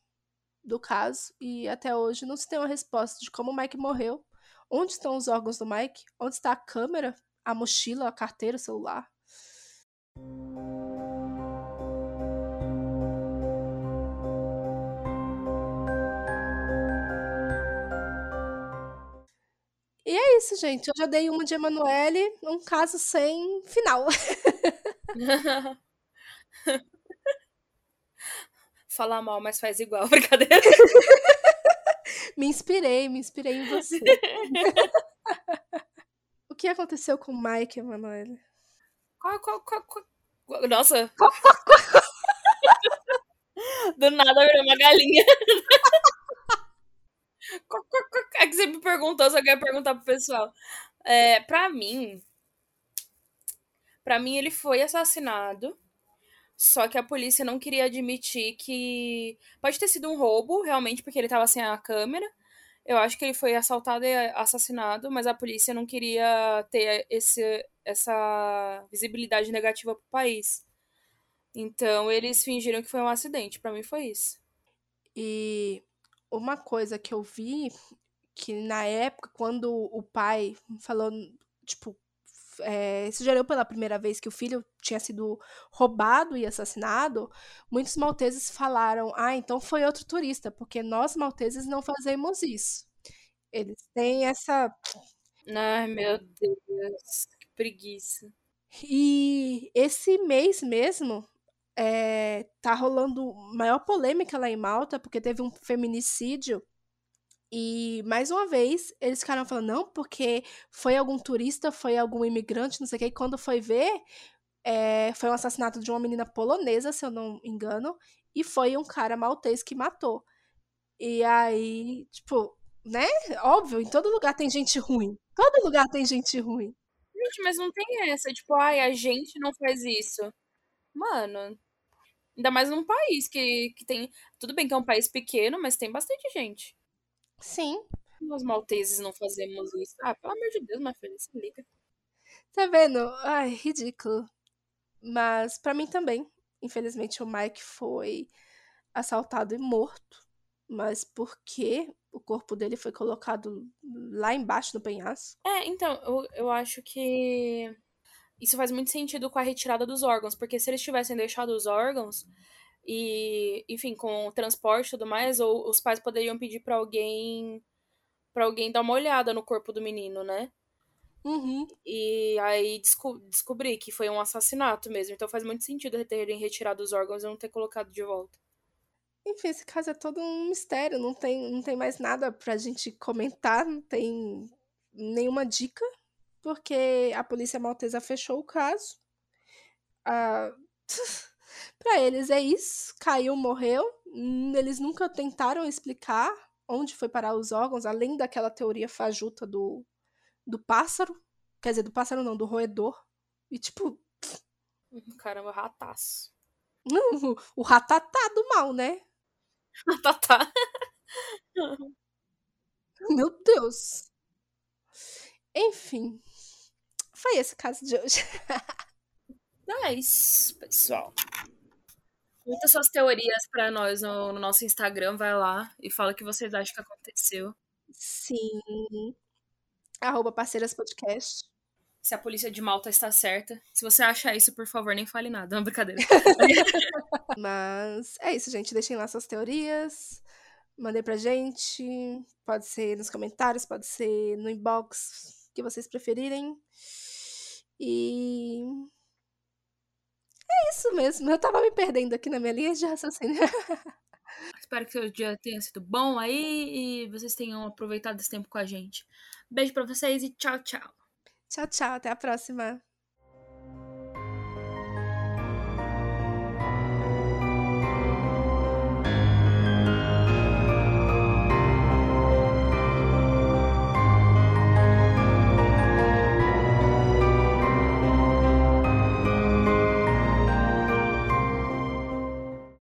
do 0.64 0.80
caso 0.80 1.34
e 1.41 1.68
até 1.68 1.95
hoje 1.95 2.24
não 2.24 2.38
se 2.38 2.47
tem 2.47 2.60
uma 2.60 2.68
resposta 2.68 3.18
de 3.20 3.32
como 3.32 3.49
o 3.49 3.55
Mike 3.55 3.76
morreu, 3.76 4.24
onde 4.70 4.91
estão 4.91 5.18
os 5.18 5.28
órgãos 5.28 5.58
do 5.58 5.66
Mike, 5.66 6.03
onde 6.20 6.36
está 6.36 6.51
a 6.51 6.55
câmera, 6.55 7.16
a 7.43 7.55
mochila, 7.55 8.10
a 8.10 8.12
carteira, 8.12 8.58
o 8.58 8.60
celular. 8.60 9.10
E 20.05 20.12
é 20.16 20.38
isso, 20.38 20.55
gente. 20.58 20.89
Eu 20.89 20.93
já 20.95 21.08
dei 21.08 21.28
uma 21.28 21.43
de 21.43 21.55
Emanuele, 21.55 22.24
um 22.43 22.60
caso 22.64 22.99
sem 22.99 23.64
final. 23.66 24.05
Falar 28.98 29.22
mal, 29.22 29.39
mas 29.39 29.60
faz 29.60 29.80
igual, 29.80 30.08
brincadeira. 30.10 30.60
me 32.36 32.48
inspirei, 32.48 33.08
me 33.08 33.20
inspirei 33.20 33.54
em 33.54 33.70
você. 33.70 34.02
o 36.50 36.56
que 36.56 36.68
aconteceu 36.68 37.16
com 37.16 37.32
o 37.32 37.39
Mike, 37.39 37.80
Emanuele? 37.80 38.41
Qual, 39.22 39.39
qual, 39.39 39.62
qual, 39.62 39.84
qual? 39.84 40.04
Nossa! 40.68 41.14
Do 43.98 44.10
nada 44.10 44.45
virou 44.45 44.64
uma 44.64 44.76
galinha. 44.76 45.26
É 48.39 48.48
que 48.48 48.54
você 48.54 48.66
me 48.66 48.82
perguntou, 48.82 49.30
só 49.30 49.43
quer 49.43 49.60
perguntar 49.60 49.93
pro 49.93 50.06
pessoal. 50.06 50.52
É, 51.06 51.39
pra 51.41 51.70
mim. 51.70 52.20
Pra 54.04 54.18
mim, 54.18 54.38
ele 54.38 54.50
foi 54.50 54.82
assassinado. 54.82 55.78
Só 56.58 56.88
que 56.88 56.97
a 56.97 57.03
polícia 57.03 57.45
não 57.45 57.60
queria 57.60 57.86
admitir 57.86 58.55
que. 58.55 59.38
Pode 59.62 59.80
ter 59.80 59.88
sido 59.88 60.10
um 60.12 60.18
roubo, 60.18 60.64
realmente, 60.64 61.03
porque 61.03 61.20
ele 61.20 61.28
tava 61.28 61.45
sem 61.47 61.64
a 61.64 61.78
câmera. 61.78 62.26
Eu 62.86 62.97
acho 62.97 63.18
que 63.18 63.26
ele 63.26 63.34
foi 63.34 63.55
assaltado 63.55 64.05
e 64.05 64.16
assassinado, 64.32 65.12
mas 65.12 65.28
a 65.28 65.34
polícia 65.34 65.74
não 65.74 65.86
queria 65.86 66.66
ter 66.72 67.05
esse, 67.10 67.66
essa 67.86 68.86
visibilidade 68.91 69.51
negativa 69.51 69.93
pro 69.93 70.03
país. 70.10 70.66
Então 71.53 72.12
eles 72.12 72.43
fingiram 72.43 72.82
que 72.82 72.89
foi 72.89 73.01
um 73.01 73.08
acidente. 73.08 73.60
Para 73.60 73.74
mim 73.74 73.84
foi 73.84 74.05
isso. 74.08 74.39
E 75.16 75.84
uma 76.32 76.58
coisa 76.58 76.97
que 76.99 77.14
eu 77.14 77.22
vi 77.22 77.72
que 78.36 78.53
na 78.53 78.86
época, 78.86 79.30
quando 79.34 79.72
o 79.74 80.01
pai 80.03 80.55
falou, 80.80 81.12
tipo, 81.66 81.95
é, 82.62 83.10
sugeriu 83.12 83.45
pela 83.45 83.66
primeira 83.66 83.97
vez 83.99 84.20
que 84.20 84.28
o 84.28 84.32
filho 84.32 84.64
tinha 84.82 84.99
sido 84.99 85.39
roubado 85.72 86.36
e 86.38 86.45
assassinado, 86.45 87.30
muitos 87.70 87.95
malteses 87.97 88.49
falaram: 88.49 89.12
ah, 89.16 89.36
então 89.36 89.60
foi 89.60 89.84
outro 89.86 90.05
turista, 90.05 90.51
porque 90.51 90.84
nós 90.84 91.16
malteses 91.16 91.66
não 91.68 91.82
fazemos 91.82 92.43
isso. 92.43 92.86
Eles 93.51 93.78
têm 93.93 94.26
essa. 94.26 94.74
Ai, 95.55 95.88
meu 95.88 96.18
Deus, 96.20 97.28
que 97.39 97.47
preguiça. 97.55 98.28
E 98.84 99.72
esse 99.74 100.18
mês 100.20 100.62
mesmo, 100.62 101.28
é, 101.76 102.45
tá 102.62 102.74
rolando 102.74 103.34
maior 103.55 103.80
polêmica 103.80 104.38
lá 104.38 104.49
em 104.49 104.58
Malta, 104.58 104.99
porque 104.99 105.22
teve 105.22 105.41
um 105.41 105.51
feminicídio 105.51 106.62
e, 107.52 108.04
mais 108.06 108.32
uma 108.32 108.48
vez, 108.48 108.93
eles 109.00 109.20
ficaram 109.22 109.45
falando, 109.45 109.68
não, 109.68 109.88
porque 109.91 110.43
foi 110.72 110.98
algum 110.98 111.18
turista, 111.18 111.72
foi 111.72 111.98
algum 111.98 112.26
imigrante, 112.26 112.80
não 112.82 112.88
sei 112.88 112.98
o 112.98 113.00
que. 113.00 113.06
E 113.06 113.12
quando 113.12 113.38
foi 113.38 113.62
ver, 113.62 113.91
é, 114.64 115.14
foi 115.16 115.30
um 115.30 115.34
assassinato 115.34 115.80
de 115.80 115.91
uma 115.91 116.00
menina 116.00 116.26
polonesa, 116.26 116.91
se 116.91 117.06
eu 117.06 117.12
não 117.12 117.39
engano, 117.43 117.98
e 118.36 118.43
foi 118.43 118.78
um 118.78 118.84
cara 118.84 119.18
maltês 119.18 119.64
que 119.64 119.76
matou. 119.76 120.24
E 121.00 121.24
aí, 121.24 122.08
tipo, 122.12 122.58
né? 122.86 123.06
Óbvio, 123.43 123.82
em 123.82 123.89
todo 123.89 124.10
lugar 124.10 124.34
tem 124.36 124.50
gente 124.50 124.80
ruim. 124.80 125.18
Todo 125.36 125.66
lugar 125.66 125.88
tem 125.89 126.06
gente 126.06 126.39
ruim. 126.39 126.74
Gente, 127.16 127.43
mas 127.43 127.58
não 127.58 127.72
tem 127.72 128.12
essa, 128.12 128.32
tipo, 128.34 128.54
ai, 128.56 128.80
a 128.82 128.93
gente 128.93 129.39
não 129.39 129.52
faz 129.60 129.84
isso. 129.84 130.22
Mano, 130.95 131.58
ainda 132.38 132.52
mais 132.52 132.70
num 132.70 132.86
país 132.86 133.28
que, 133.30 133.74
que 133.78 133.86
tem. 133.86 134.12
Tudo 134.39 134.56
bem 134.56 134.68
que 134.68 134.74
é 134.76 134.78
um 134.78 134.86
país 134.86 135.10
pequeno, 135.10 135.62
mas 135.62 135.78
tem 135.78 135.91
bastante 135.91 136.30
gente. 136.34 136.76
Sim. 137.40 137.84
Nós 138.22 138.44
malteses 138.44 139.00
não 139.00 139.14
fazemos 139.14 139.74
isso. 139.76 139.96
Ah, 140.02 140.16
pelo 140.16 140.34
amor 140.34 140.50
de 140.50 140.60
Deus, 140.62 140.80
minha 140.80 140.94
filha, 140.94 141.16
se 141.18 141.30
liga. 141.38 141.66
Tá 142.54 142.68
vendo? 142.68 143.00
Ai, 143.24 143.50
ridículo. 143.50 144.28
Mas 145.02 145.58
para 145.60 145.74
mim 145.74 145.88
também. 145.88 146.30
Infelizmente 146.62 147.22
o 147.22 147.28
Mike 147.28 147.64
foi 147.64 148.28
assaltado 148.94 149.54
e 149.54 149.58
morto. 149.58 150.26
Mas 150.68 151.04
por 151.04 151.38
que 151.46 151.94
o 152.12 152.20
corpo 152.20 152.56
dele 152.56 152.76
foi 152.76 152.92
colocado 152.92 153.66
lá 154.12 154.34
embaixo 154.34 154.72
no 154.74 154.82
penhasco? 154.82 155.40
É, 155.46 155.66
então, 155.66 155.94
eu, 156.04 156.28
eu 156.34 156.52
acho 156.52 156.82
que 156.82 157.74
isso 158.42 158.58
faz 158.58 158.72
muito 158.72 158.92
sentido 158.92 159.30
com 159.30 159.40
a 159.40 159.44
retirada 159.44 159.86
dos 159.86 160.04
órgãos, 160.04 160.36
porque 160.36 160.60
se 160.60 160.70
eles 160.70 160.82
tivessem 160.82 161.16
deixado 161.16 161.50
os 161.50 161.66
órgãos, 161.66 162.26
e, 162.88 163.66
enfim, 163.68 163.94
com 163.96 164.28
o 164.28 164.32
transporte 164.32 164.88
e 164.88 164.92
tudo 164.92 165.06
mais, 165.06 165.40
ou 165.40 165.70
os 165.70 165.82
pais 165.82 166.00
poderiam 166.00 166.38
pedir 166.40 166.62
para 166.62 166.76
alguém 166.76 167.62
para 168.34 168.46
alguém 168.46 168.72
dar 168.72 168.82
uma 168.82 168.94
olhada 168.94 169.34
no 169.34 169.44
corpo 169.44 169.74
do 169.74 169.82
menino, 169.82 170.24
né? 170.24 170.52
Uhum. 171.24 171.68
E 171.86 172.38
aí 172.40 172.80
desco 172.80 173.20
descobri 173.20 173.78
que 173.78 173.92
foi 173.92 174.10
um 174.10 174.20
assassinato 174.20 174.90
mesmo. 174.90 175.14
Então 175.14 175.28
faz 175.28 175.44
muito 175.44 175.64
sentido 175.64 176.04
terem 176.06 176.40
retirado 176.40 176.82
os 176.82 176.94
órgãos 176.94 177.24
e 177.24 177.26
não 177.26 177.36
ter 177.36 177.50
colocado 177.50 177.92
de 177.92 178.04
volta. 178.04 178.40
Enfim, 179.26 179.50
esse 179.50 179.66
caso 179.66 179.90
é 179.90 179.94
todo 179.94 180.22
um 180.22 180.50
mistério. 180.50 181.00
Não 181.00 181.14
tem, 181.14 181.52
não 181.52 181.62
tem 181.62 181.76
mais 181.76 182.00
nada 182.00 182.32
pra 182.32 182.56
gente 182.56 182.92
comentar, 182.92 183.66
não 183.66 183.82
tem 183.82 184.50
nenhuma 184.94 185.46
dica, 185.46 185.84
porque 186.42 187.12
a 187.14 187.24
polícia 187.24 187.60
maltesa 187.60 188.00
fechou 188.00 188.40
o 188.40 188.44
caso. 188.44 188.98
Ah, 190.06 190.54
Para 191.80 191.99
eles 191.99 192.30
é 192.30 192.39
isso, 192.39 192.93
caiu, 192.99 193.36
morreu. 193.36 193.84
Hum, 194.08 194.53
eles 194.55 194.80
nunca 194.80 195.10
tentaram 195.10 195.66
explicar 195.66 196.32
onde 196.68 196.95
foi 196.95 197.08
parar 197.08 197.36
os 197.36 197.51
órgãos, 197.51 197.86
além 197.86 198.18
daquela 198.18 198.49
teoria 198.49 198.89
fajuta 198.89 199.47
do, 199.47 199.86
do 200.45 200.60
pássaro. 200.60 201.16
Quer 201.62 201.70
dizer, 201.70 201.84
do 201.84 201.91
pássaro 201.91 202.24
não, 202.24 202.36
do 202.36 202.45
roedor. 202.45 203.01
E 203.49 203.58
tipo. 203.58 203.99
Caramba, 205.18 205.51
rataço. 205.51 206.32
Não, 206.86 207.36
o 207.55 207.62
ratatá 207.62 208.30
do 208.34 208.47
mal, 208.49 208.74
né? 208.74 209.01
Ratatá. 209.88 210.51
Meu 213.10 213.30
Deus. 213.43 214.10
Enfim. 215.55 216.22
Foi 217.14 217.38
esse 217.38 217.55
caso 217.55 217.86
de 217.86 217.97
hoje. 217.97 218.22
É 219.68 219.93
isso, 219.93 220.55
pessoal. 220.57 221.13
Conta 222.43 222.68
suas 222.68 222.88
teorias 222.88 223.47
para 223.51 223.70
nós 223.70 224.01
no, 224.01 224.32
no, 224.32 224.39
nosso 224.39 224.63
Instagram, 224.63 225.18
vai 225.18 225.36
lá 225.36 225.70
e 225.82 225.91
fala 225.91 226.13
o 226.13 226.15
que 226.15 226.24
vocês 226.24 226.53
acham 226.53 226.74
que 226.74 226.82
aconteceu. 226.82 227.53
Sim. 227.91 229.13
Arroba 229.99 230.32
Parceiras 230.32 230.74
Podcast. 230.74 231.43
Se 232.01 232.15
a 232.15 232.18
polícia 232.18 232.49
de 232.49 232.61
Malta 232.61 232.89
está 232.89 233.11
certa. 233.11 233.61
Se 233.74 233.84
você 233.84 234.01
acha 234.01 234.34
isso, 234.34 234.55
por 234.55 234.65
favor, 234.65 234.95
nem 234.95 235.05
fale 235.05 235.30
nada. 235.30 235.53
Não, 235.53 235.63
brincadeira. 235.63 236.01
Mas 237.38 238.15
é 238.22 238.34
isso, 238.34 238.49
gente. 238.49 238.74
Deixem 238.74 238.95
lá 238.95 239.07
suas 239.09 239.28
teorias. 239.28 240.24
Mandem 240.78 241.03
pra 241.03 241.18
gente. 241.18 241.86
Pode 242.45 242.65
ser 242.65 242.95
nos 242.95 243.09
comentários, 243.09 243.65
pode 243.65 243.86
ser 243.86 244.38
no 244.38 244.49
inbox, 244.49 245.49
que 245.53 245.61
vocês 245.61 245.86
preferirem. 245.86 246.57
E. 247.78 248.63
É 250.50 250.70
isso 250.72 250.93
mesmo. 250.93 251.30
Eu 251.30 251.39
tava 251.39 251.62
me 251.62 251.72
perdendo 251.72 252.14
aqui 252.14 252.30
na 252.30 252.39
minha 252.39 252.54
linha 252.54 252.74
de 252.74 252.86
raciocínio. 252.86 253.41
Espero 254.60 254.86
que 254.86 255.00
o 255.00 255.12
dia 255.12 255.38
tenha 255.38 255.60
sido 255.62 255.82
bom 255.82 256.20
aí 256.20 257.04
e 257.04 257.10
vocês 257.10 257.34
tenham 257.34 257.66
aproveitado 257.66 258.20
esse 258.20 258.30
tempo 258.30 258.48
com 258.50 258.58
a 258.58 258.66
gente. 258.66 259.06
Beijo 259.50 259.74
para 259.74 259.86
vocês 259.86 260.24
e 260.24 260.30
tchau, 260.32 260.60
tchau. 260.60 260.93
Tchau, 261.50 261.68
tchau. 261.68 261.93
Até 261.93 262.10
a 262.10 262.16
próxima. 262.16 262.87